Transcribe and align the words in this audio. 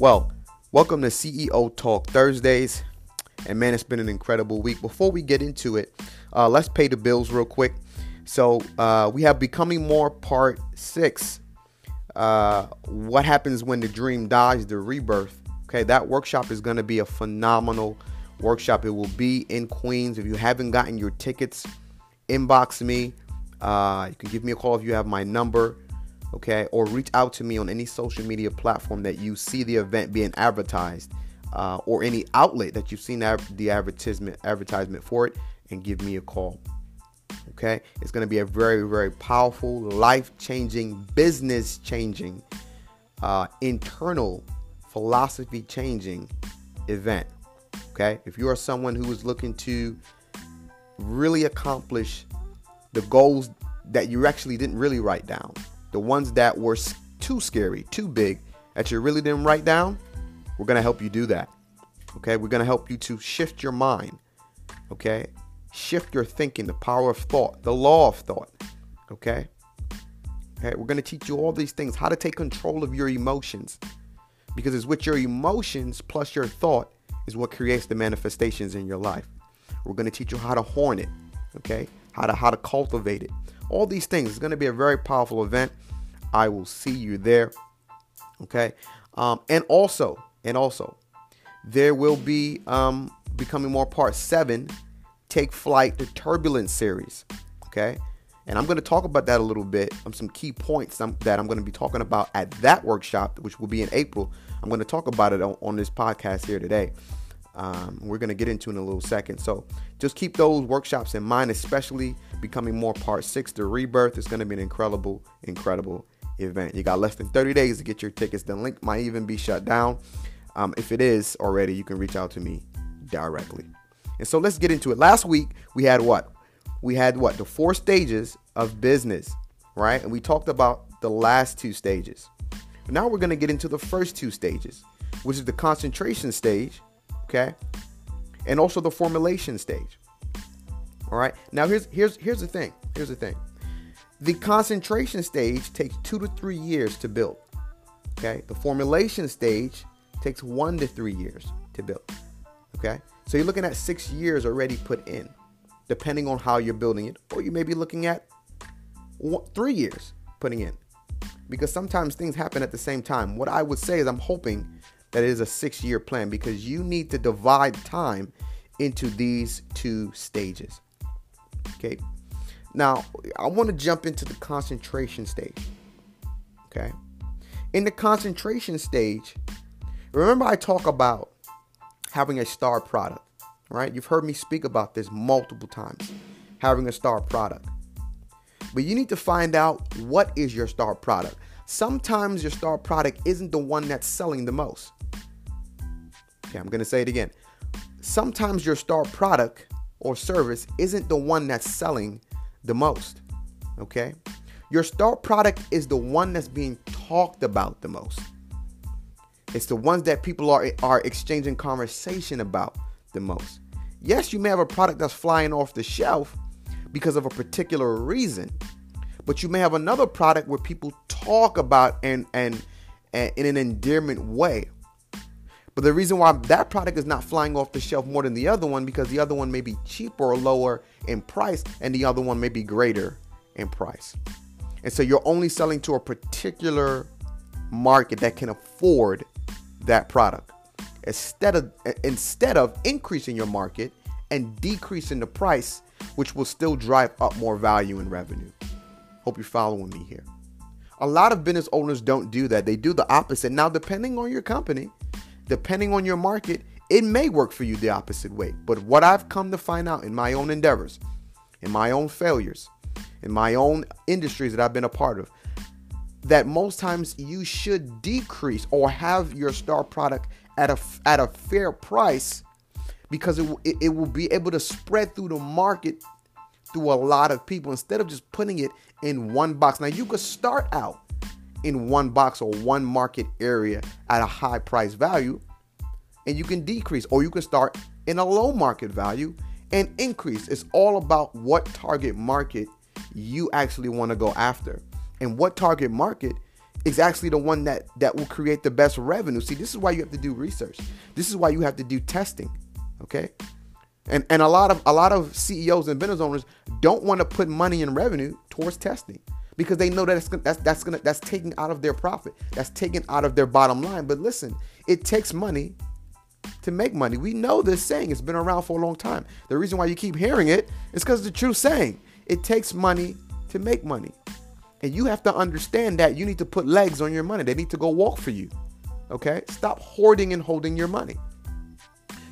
Well, 0.00 0.32
welcome 0.72 1.02
to 1.02 1.08
CEO 1.08 1.76
Talk 1.76 2.06
Thursdays. 2.06 2.84
And 3.46 3.60
man, 3.60 3.74
it's 3.74 3.82
been 3.82 4.00
an 4.00 4.08
incredible 4.08 4.62
week. 4.62 4.80
Before 4.80 5.10
we 5.10 5.20
get 5.20 5.42
into 5.42 5.76
it, 5.76 5.92
uh, 6.34 6.48
let's 6.48 6.70
pay 6.70 6.88
the 6.88 6.96
bills 6.96 7.30
real 7.30 7.44
quick. 7.44 7.74
So 8.24 8.62
uh, 8.78 9.10
we 9.12 9.20
have 9.24 9.38
Becoming 9.38 9.86
More 9.86 10.10
Part 10.10 10.58
6. 10.74 11.40
Uh, 12.16 12.68
what 12.86 13.26
happens 13.26 13.62
when 13.62 13.80
the 13.80 13.88
dream 13.88 14.26
dies, 14.26 14.64
the 14.64 14.78
rebirth. 14.78 15.38
Okay, 15.64 15.82
that 15.82 16.08
workshop 16.08 16.50
is 16.50 16.62
going 16.62 16.78
to 16.78 16.82
be 16.82 17.00
a 17.00 17.04
phenomenal 17.04 17.98
workshop. 18.40 18.86
It 18.86 18.90
will 18.92 19.10
be 19.18 19.44
in 19.50 19.66
Queens. 19.66 20.16
If 20.16 20.24
you 20.24 20.34
haven't 20.34 20.70
gotten 20.70 20.96
your 20.96 21.10
tickets, 21.10 21.66
inbox 22.30 22.80
me. 22.80 23.12
Uh, 23.60 24.06
you 24.08 24.16
can 24.16 24.30
give 24.30 24.44
me 24.44 24.52
a 24.52 24.56
call 24.56 24.76
if 24.76 24.82
you 24.82 24.94
have 24.94 25.06
my 25.06 25.24
number 25.24 25.76
okay, 26.34 26.68
or 26.72 26.86
reach 26.86 27.08
out 27.14 27.32
to 27.34 27.44
me 27.44 27.58
on 27.58 27.68
any 27.68 27.84
social 27.84 28.24
media 28.24 28.50
platform 28.50 29.02
that 29.02 29.18
you 29.18 29.36
see 29.36 29.62
the 29.62 29.76
event 29.76 30.12
being 30.12 30.32
advertised, 30.36 31.12
uh, 31.52 31.78
or 31.86 32.02
any 32.02 32.24
outlet 32.34 32.74
that 32.74 32.90
you've 32.90 33.00
seen 33.00 33.18
the 33.18 33.70
advertisement 33.70 34.36
advertisement 34.44 35.02
for 35.02 35.26
it, 35.26 35.36
and 35.70 35.82
give 35.82 36.00
me 36.02 36.16
a 36.16 36.20
call. 36.20 36.60
Okay, 37.50 37.80
it's 38.00 38.10
going 38.10 38.22
to 38.22 38.30
be 38.30 38.38
a 38.38 38.44
very 38.44 38.82
very 38.82 39.10
powerful, 39.12 39.82
life 39.82 40.36
changing, 40.38 41.06
business 41.14 41.78
changing, 41.78 42.42
uh, 43.22 43.46
internal 43.60 44.44
philosophy 44.88 45.62
changing 45.62 46.28
event. 46.88 47.26
Okay, 47.92 48.18
if 48.24 48.38
you 48.38 48.48
are 48.48 48.56
someone 48.56 48.94
who 48.94 49.10
is 49.10 49.24
looking 49.24 49.54
to 49.54 49.96
really 50.98 51.44
accomplish 51.44 52.26
the 52.92 53.02
goals 53.02 53.50
that 53.86 54.08
you 54.08 54.26
actually 54.26 54.56
didn't 54.56 54.76
really 54.76 55.00
write 55.00 55.26
down 55.26 55.52
the 55.92 56.00
ones 56.00 56.32
that 56.32 56.56
were 56.56 56.76
too 57.20 57.40
scary, 57.40 57.84
too 57.90 58.08
big, 58.08 58.40
that 58.74 58.90
you 58.90 59.00
really 59.00 59.20
didn't 59.20 59.44
write 59.44 59.64
down, 59.64 59.98
we're 60.58 60.66
going 60.66 60.76
to 60.76 60.82
help 60.82 61.02
you 61.02 61.10
do 61.10 61.26
that. 61.26 61.48
Okay? 62.16 62.36
We're 62.36 62.48
going 62.48 62.60
to 62.60 62.66
help 62.66 62.90
you 62.90 62.96
to 62.98 63.18
shift 63.18 63.62
your 63.62 63.72
mind. 63.72 64.18
Okay? 64.92 65.26
Shift 65.72 66.14
your 66.14 66.24
thinking, 66.24 66.66
the 66.66 66.74
power 66.74 67.10
of 67.10 67.16
thought, 67.16 67.62
the 67.62 67.72
law 67.72 68.08
of 68.08 68.16
thought. 68.16 68.50
Okay? 69.10 69.48
Okay, 70.58 70.74
we're 70.76 70.86
going 70.86 70.96
to 70.96 71.02
teach 71.02 71.26
you 71.26 71.38
all 71.38 71.52
these 71.52 71.72
things, 71.72 71.96
how 71.96 72.10
to 72.10 72.16
take 72.16 72.36
control 72.36 72.84
of 72.84 72.94
your 72.94 73.08
emotions. 73.08 73.78
Because 74.54 74.74
it's 74.74 74.84
with 74.84 75.06
your 75.06 75.16
emotions 75.16 76.02
plus 76.02 76.34
your 76.34 76.46
thought 76.46 76.92
is 77.26 77.36
what 77.36 77.50
creates 77.50 77.86
the 77.86 77.94
manifestations 77.94 78.74
in 78.74 78.86
your 78.86 78.98
life. 78.98 79.26
We're 79.86 79.94
going 79.94 80.04
to 80.04 80.10
teach 80.10 80.32
you 80.32 80.38
how 80.38 80.54
to 80.54 80.60
horn 80.60 80.98
it, 80.98 81.08
okay? 81.58 81.88
How 82.12 82.26
to 82.26 82.34
how 82.34 82.50
to 82.50 82.58
cultivate 82.58 83.22
it 83.22 83.30
all 83.70 83.86
these 83.86 84.06
things. 84.06 84.30
It's 84.30 84.38
going 84.38 84.50
to 84.50 84.56
be 84.56 84.66
a 84.66 84.72
very 84.72 84.98
powerful 84.98 85.44
event. 85.44 85.72
I 86.32 86.48
will 86.48 86.66
see 86.66 86.92
you 86.92 87.18
there. 87.18 87.52
Okay. 88.42 88.72
Um, 89.14 89.40
and 89.48 89.64
also, 89.68 90.22
and 90.44 90.56
also, 90.56 90.96
there 91.64 91.94
will 91.94 92.16
be 92.16 92.60
um, 92.66 93.10
becoming 93.36 93.70
more 93.70 93.86
part 93.86 94.14
seven, 94.14 94.68
Take 95.28 95.52
Flight, 95.52 95.98
the 95.98 96.06
Turbulence 96.06 96.72
series. 96.72 97.24
Okay. 97.66 97.98
And 98.46 98.58
I'm 98.58 98.66
going 98.66 98.76
to 98.76 98.82
talk 98.82 99.04
about 99.04 99.26
that 99.26 99.38
a 99.38 99.42
little 99.42 99.64
bit. 99.64 99.94
Um, 100.04 100.12
some 100.12 100.28
key 100.28 100.52
points 100.52 100.98
that 100.98 101.38
I'm 101.38 101.46
going 101.46 101.58
to 101.58 101.64
be 101.64 101.70
talking 101.70 102.00
about 102.00 102.30
at 102.34 102.50
that 102.62 102.84
workshop, 102.84 103.38
which 103.40 103.60
will 103.60 103.68
be 103.68 103.82
in 103.82 103.88
April. 103.92 104.32
I'm 104.62 104.68
going 104.68 104.80
to 104.80 104.84
talk 104.84 105.06
about 105.06 105.32
it 105.32 105.40
on, 105.40 105.56
on 105.60 105.76
this 105.76 105.90
podcast 105.90 106.46
here 106.46 106.58
today. 106.58 106.92
Um, 107.54 107.98
we're 108.02 108.18
going 108.18 108.28
to 108.28 108.34
get 108.34 108.48
into 108.48 108.70
in 108.70 108.76
a 108.76 108.82
little 108.82 109.00
second. 109.00 109.38
So 109.38 109.64
just 109.98 110.16
keep 110.16 110.36
those 110.36 110.62
workshops 110.62 111.14
in 111.14 111.22
mind, 111.22 111.50
especially 111.50 112.16
becoming 112.40 112.76
more 112.76 112.94
part 112.94 113.24
six. 113.24 113.52
The 113.52 113.64
rebirth 113.64 114.18
is 114.18 114.26
going 114.26 114.40
to 114.40 114.46
be 114.46 114.54
an 114.54 114.60
incredible, 114.60 115.22
incredible 115.44 116.06
event. 116.38 116.74
You 116.74 116.82
got 116.82 116.98
less 116.98 117.14
than 117.14 117.28
30 117.28 117.54
days 117.54 117.78
to 117.78 117.84
get 117.84 118.02
your 118.02 118.10
tickets. 118.10 118.42
The 118.42 118.56
link 118.56 118.82
might 118.82 119.00
even 119.00 119.26
be 119.26 119.36
shut 119.36 119.64
down. 119.64 119.98
Um, 120.56 120.74
if 120.76 120.92
it 120.92 121.00
is 121.00 121.36
already, 121.40 121.74
you 121.74 121.84
can 121.84 121.98
reach 121.98 122.16
out 122.16 122.30
to 122.32 122.40
me 122.40 122.60
directly. 123.06 123.64
And 124.18 124.26
so 124.26 124.38
let's 124.38 124.58
get 124.58 124.70
into 124.70 124.90
it. 124.90 124.98
Last 124.98 125.24
week 125.24 125.48
we 125.74 125.84
had 125.84 126.00
what? 126.00 126.32
We 126.82 126.94
had 126.94 127.16
what? 127.16 127.36
The 127.36 127.44
four 127.44 127.74
stages 127.74 128.36
of 128.56 128.80
business, 128.80 129.34
right? 129.76 130.02
And 130.02 130.10
we 130.10 130.20
talked 130.20 130.48
about 130.48 130.86
the 131.00 131.10
last 131.10 131.58
two 131.58 131.72
stages. 131.72 132.28
Now 132.88 133.06
we're 133.06 133.18
going 133.18 133.30
to 133.30 133.36
get 133.36 133.50
into 133.50 133.68
the 133.68 133.78
first 133.78 134.16
two 134.16 134.30
stages, 134.30 134.82
which 135.22 135.36
is 135.36 135.44
the 135.44 135.52
concentration 135.52 136.32
stage 136.32 136.80
okay? 137.30 137.54
And 138.46 138.58
also 138.58 138.80
the 138.80 138.90
formulation 138.90 139.56
stage. 139.58 139.98
All 141.10 141.18
right. 141.18 141.34
Now 141.52 141.66
here's 141.66 141.86
here's 141.86 142.16
here's 142.16 142.40
the 142.40 142.46
thing. 142.46 142.72
Here's 142.94 143.08
the 143.08 143.16
thing. 143.16 143.34
The 144.20 144.34
concentration 144.34 145.22
stage 145.22 145.72
takes 145.72 145.96
2 146.02 146.18
to 146.18 146.26
3 146.26 146.56
years 146.56 146.98
to 146.98 147.08
build. 147.08 147.38
Okay? 148.18 148.42
The 148.48 148.54
formulation 148.54 149.28
stage 149.28 149.84
takes 150.20 150.42
1 150.42 150.76
to 150.78 150.86
3 150.86 151.14
years 151.14 151.46
to 151.72 151.82
build. 151.82 152.02
Okay? 152.76 153.00
So 153.26 153.38
you're 153.38 153.46
looking 153.46 153.64
at 153.64 153.76
6 153.76 154.10
years 154.12 154.44
already 154.44 154.76
put 154.76 155.08
in 155.08 155.28
depending 155.88 156.28
on 156.28 156.38
how 156.38 156.58
you're 156.58 156.74
building 156.74 157.06
it 157.06 157.16
or 157.34 157.40
you 157.40 157.50
may 157.50 157.62
be 157.62 157.74
looking 157.74 158.06
at 158.06 158.26
3 159.54 159.72
years 159.72 160.12
putting 160.38 160.60
in. 160.60 160.76
Because 161.48 161.72
sometimes 161.72 162.14
things 162.14 162.36
happen 162.36 162.62
at 162.62 162.70
the 162.70 162.78
same 162.78 163.02
time. 163.02 163.36
What 163.36 163.48
I 163.48 163.62
would 163.62 163.78
say 163.78 164.00
is 164.00 164.06
I'm 164.06 164.18
hoping 164.18 164.66
that 165.12 165.24
it 165.24 165.30
is 165.30 165.40
a 165.40 165.46
six 165.46 165.82
year 165.82 165.98
plan 165.98 166.28
because 166.28 166.68
you 166.68 166.84
need 166.84 167.10
to 167.10 167.18
divide 167.18 167.74
time 167.84 168.32
into 168.78 169.08
these 169.10 169.62
two 169.74 170.12
stages. 170.14 170.80
Okay. 171.76 171.96
Now, 172.74 173.04
I 173.36 173.46
want 173.48 173.68
to 173.68 173.74
jump 173.74 174.06
into 174.06 174.24
the 174.24 174.34
concentration 174.34 175.26
stage. 175.26 175.58
Okay. 176.66 176.92
In 177.72 177.84
the 177.84 177.90
concentration 177.90 178.78
stage, 178.78 179.34
remember 180.12 180.44
I 180.44 180.56
talk 180.56 180.86
about 180.86 181.30
having 182.12 182.38
a 182.38 182.44
star 182.44 182.80
product, 182.80 183.24
right? 183.70 183.94
You've 183.94 184.06
heard 184.06 184.24
me 184.24 184.32
speak 184.32 184.64
about 184.64 184.94
this 184.94 185.10
multiple 185.10 185.68
times. 185.68 186.12
Having 186.58 186.88
a 186.88 186.92
star 186.92 187.20
product. 187.20 187.66
But 188.74 188.84
you 188.84 188.94
need 188.94 189.08
to 189.08 189.16
find 189.16 189.54
out 189.54 189.96
what 189.98 190.32
is 190.36 190.54
your 190.54 190.66
star 190.66 190.94
product. 190.94 191.36
Sometimes 191.66 192.42
your 192.42 192.50
star 192.50 192.78
product 192.78 193.20
isn't 193.24 193.52
the 193.52 193.58
one 193.58 193.88
that's 193.88 194.06
selling 194.06 194.44
the 194.44 194.52
most. 194.52 194.92
Okay, 196.46 196.58
I'm 196.58 196.66
going 196.66 196.80
to 196.80 196.84
say 196.84 197.02
it 197.02 197.08
again. 197.08 197.30
Sometimes 198.00 198.66
your 198.66 198.76
star 198.76 199.04
product 199.04 199.69
or 200.00 200.16
service 200.16 200.66
isn't 200.78 201.08
the 201.08 201.16
one 201.16 201.46
that's 201.46 201.70
selling 201.70 202.20
the 202.64 202.74
most. 202.74 203.20
Okay? 203.78 204.14
Your 204.70 204.82
star 204.82 205.16
product 205.16 205.62
is 205.70 205.86
the 205.86 205.96
one 205.96 206.32
that's 206.32 206.48
being 206.48 206.76
talked 206.86 207.42
about 207.42 207.80
the 207.80 207.88
most. 207.88 208.20
It's 209.52 209.66
the 209.66 209.76
ones 209.76 210.04
that 210.04 210.22
people 210.22 210.50
are 210.50 210.70
are 210.82 211.00
exchanging 211.00 211.56
conversation 211.56 212.40
about 212.40 212.76
the 213.12 213.20
most. 213.20 213.60
Yes, 214.00 214.32
you 214.32 214.38
may 214.38 214.48
have 214.48 214.60
a 214.60 214.66
product 214.66 215.00
that's 215.00 215.12
flying 215.12 215.52
off 215.52 215.74
the 215.74 215.82
shelf 215.82 216.36
because 216.92 217.16
of 217.16 217.26
a 217.26 217.28
particular 217.28 217.96
reason, 217.96 218.48
but 219.26 219.42
you 219.42 219.48
may 219.48 219.58
have 219.58 219.74
another 219.74 220.06
product 220.06 220.46
where 220.46 220.58
people 220.58 220.92
talk 221.08 221.58
about 221.58 221.98
and 222.04 222.26
and, 222.32 222.64
and 223.12 223.32
in 223.34 223.44
an 223.44 223.56
endearment 223.56 224.24
way 224.24 224.68
but 225.80 225.86
the 225.86 225.94
reason 225.94 226.18
why 226.18 226.32
that 226.32 226.68
product 226.68 226.98
is 226.98 227.06
not 227.06 227.24
flying 227.24 227.56
off 227.56 227.72
the 227.72 227.80
shelf 227.80 228.04
more 228.04 228.22
than 228.22 228.34
the 228.34 228.46
other 228.46 228.66
one 228.66 228.84
because 228.84 229.08
the 229.08 229.18
other 229.18 229.34
one 229.34 229.50
may 229.50 229.62
be 229.62 229.76
cheaper 229.86 230.24
or 230.24 230.36
lower 230.36 230.82
in 231.08 231.22
price 231.22 231.64
and 231.80 231.94
the 231.94 232.04
other 232.04 232.20
one 232.20 232.38
may 232.38 232.50
be 232.50 232.62
greater 232.62 233.16
in 233.54 233.66
price. 233.66 234.14
And 234.84 234.92
so 234.92 235.02
you're 235.02 235.22
only 235.24 235.48
selling 235.48 235.80
to 235.80 235.94
a 235.94 236.00
particular 236.00 237.06
market 237.70 238.20
that 238.20 238.36
can 238.36 238.50
afford 238.50 239.24
that 239.86 240.10
product. 240.10 240.52
Instead 241.04 241.56
of 241.56 241.72
instead 242.04 242.58
of 242.58 242.78
increasing 242.84 243.34
your 243.34 243.46
market 243.46 243.90
and 244.30 244.54
decreasing 244.60 245.18
the 245.18 245.26
price, 245.26 245.80
which 246.16 246.34
will 246.34 246.44
still 246.44 246.76
drive 246.76 247.12
up 247.22 247.34
more 247.38 247.56
value 247.56 248.00
and 248.00 248.10
revenue. 248.10 248.52
Hope 249.24 249.38
you're 249.38 249.44
following 249.44 249.88
me 249.88 250.04
here. 250.04 250.24
A 250.98 251.06
lot 251.06 251.32
of 251.32 251.42
business 251.42 251.70
owners 251.72 252.02
don't 252.02 252.30
do 252.30 252.48
that. 252.48 252.66
They 252.66 252.76
do 252.76 252.92
the 252.92 253.10
opposite. 253.10 253.50
Now, 253.50 253.70
depending 253.70 254.18
on 254.18 254.30
your 254.30 254.42
company, 254.42 254.90
depending 255.50 255.92
on 255.92 256.06
your 256.06 256.16
market, 256.16 256.62
it 256.88 257.02
may 257.02 257.28
work 257.28 257.52
for 257.52 257.64
you 257.64 257.76
the 257.76 257.90
opposite 257.90 258.32
way. 258.32 258.54
But 258.64 258.78
what 258.84 259.02
I've 259.02 259.28
come 259.28 259.50
to 259.50 259.58
find 259.58 259.88
out 259.88 260.04
in 260.04 260.14
my 260.14 260.32
own 260.32 260.48
endeavors, 260.48 261.00
in 261.60 261.72
my 261.72 261.90
own 261.90 262.08
failures, 262.08 262.70
in 263.22 263.32
my 263.32 263.56
own 263.56 263.84
industries 264.06 264.52
that 264.52 264.60
I've 264.64 264.72
been 264.72 264.84
a 264.84 264.88
part 264.88 265.18
of, 265.18 265.28
that 266.22 266.46
most 266.46 266.78
times 266.78 267.16
you 267.18 267.44
should 267.44 268.00
decrease 268.00 268.66
or 268.70 268.88
have 268.88 269.34
your 269.34 269.52
star 269.52 269.82
product 269.82 270.28
at 270.56 270.70
a 270.70 270.78
at 271.04 271.18
a 271.18 271.26
fair 271.26 271.72
price 271.72 272.44
because 273.10 273.38
it, 273.38 273.50
it, 273.64 273.76
it 273.80 273.88
will 273.88 274.06
be 274.06 274.26
able 274.26 274.52
to 274.52 274.60
spread 274.60 275.14
through 275.16 275.28
the 275.28 275.38
market 275.38 276.04
through 276.72 276.92
a 276.92 276.94
lot 276.94 277.32
of 277.32 277.44
people 277.44 277.72
instead 277.72 278.00
of 278.00 278.06
just 278.06 278.30
putting 278.30 278.60
it 278.60 278.70
in 279.02 279.32
one 279.32 279.54
box. 279.54 279.80
Now 279.80 279.86
you 279.86 280.06
could 280.06 280.20
start 280.20 280.68
out 280.72 281.09
in 281.64 281.88
one 281.88 282.10
box 282.10 282.40
or 282.40 282.50
one 282.62 282.84
market 282.84 283.26
area 283.40 283.80
at 284.08 284.22
a 284.22 284.26
high 284.26 284.58
price 284.58 284.94
value 284.94 285.40
and 286.26 286.36
you 286.36 286.44
can 286.44 286.64
decrease 286.64 287.06
or 287.10 287.22
you 287.22 287.30
can 287.30 287.42
start 287.42 287.76
in 288.06 288.18
a 288.18 288.24
low 288.24 288.52
market 288.52 288.90
value 288.90 289.34
and 289.72 289.92
increase. 289.98 290.48
It's 290.48 290.64
all 290.72 290.96
about 290.96 291.34
what 291.34 291.64
target 291.66 292.16
market 292.16 292.68
you 293.14 293.50
actually 293.52 293.88
want 293.88 294.10
to 294.10 294.16
go 294.16 294.32
after. 294.34 294.82
And 295.20 295.38
what 295.38 295.56
target 295.56 295.90
market 295.90 296.32
is 296.84 296.98
actually 296.98 297.28
the 297.28 297.38
one 297.38 297.64
that 297.64 297.84
that 297.98 298.14
will 298.14 298.26
create 298.26 298.62
the 298.62 298.70
best 298.70 298.96
revenue. 298.96 299.40
See, 299.40 299.54
this 299.54 299.70
is 299.70 299.76
why 299.76 299.90
you 299.90 300.00
have 300.00 300.10
to 300.12 300.18
do 300.18 300.32
research. 300.32 300.78
This 301.14 301.28
is 301.28 301.36
why 301.36 301.50
you 301.50 301.60
have 301.60 301.76
to 301.76 301.84
do 301.84 302.00
testing. 302.00 302.50
Okay? 303.02 303.30
And 304.08 304.24
and 304.30 304.40
a 304.40 304.48
lot 304.48 304.70
of 304.70 304.82
a 304.86 304.92
lot 304.92 305.12
of 305.12 305.36
CEOs 305.36 305.88
and 305.88 306.00
business 306.00 306.20
owners 306.20 306.44
don't 306.80 307.02
want 307.02 307.20
to 307.20 307.24
put 307.24 307.48
money 307.48 307.82
in 307.82 307.94
revenue 307.94 308.36
towards 308.48 308.76
testing 308.76 309.20
because 309.60 309.76
they 309.76 309.90
know 309.90 310.06
that 310.06 310.16
it's, 310.16 310.28
that's 310.28 310.58
that's 310.60 310.82
gonna 310.82 310.96
that's 311.00 311.20
taking 311.20 311.52
out 311.58 311.70
of 311.70 311.82
their 311.82 311.92
profit. 311.92 312.32
That's 312.52 312.70
taken 312.70 313.04
out 313.10 313.26
of 313.26 313.34
their 313.34 313.44
bottom 313.44 313.82
line. 313.82 314.06
But 314.06 314.18
listen, 314.18 314.56
it 314.88 315.04
takes 315.04 315.34
money 315.34 315.74
to 316.62 316.70
make 316.70 316.94
money. 316.94 317.18
We 317.18 317.34
know 317.34 317.60
this 317.60 317.84
saying. 317.84 318.10
It's 318.10 318.22
been 318.22 318.36
around 318.36 318.62
for 318.62 318.80
a 318.80 318.82
long 318.82 318.96
time. 318.96 319.26
The 319.50 319.58
reason 319.58 319.76
why 319.76 319.84
you 319.84 319.94
keep 319.94 320.16
hearing 320.16 320.48
it 320.48 320.70
is 320.94 321.04
because 321.04 321.22
the 321.22 321.30
true 321.30 321.52
saying. 321.52 322.00
It 322.24 322.42
takes 322.42 322.72
money 322.72 323.16
to 323.50 323.58
make 323.58 323.84
money. 323.84 324.12
And 324.82 324.94
you 324.94 325.04
have 325.04 325.22
to 325.24 325.34
understand 325.34 325.98
that 325.98 326.16
you 326.16 326.24
need 326.24 326.38
to 326.38 326.46
put 326.46 326.64
legs 326.64 327.02
on 327.02 327.12
your 327.12 327.24
money. 327.24 327.42
They 327.42 327.54
need 327.54 327.68
to 327.68 327.76
go 327.76 327.90
walk 327.90 328.18
for 328.18 328.30
you. 328.30 328.48
Okay? 329.10 329.42
Stop 329.48 329.78
hoarding 329.80 330.32
and 330.32 330.42
holding 330.42 330.74
your 330.74 330.88
money. 330.88 331.16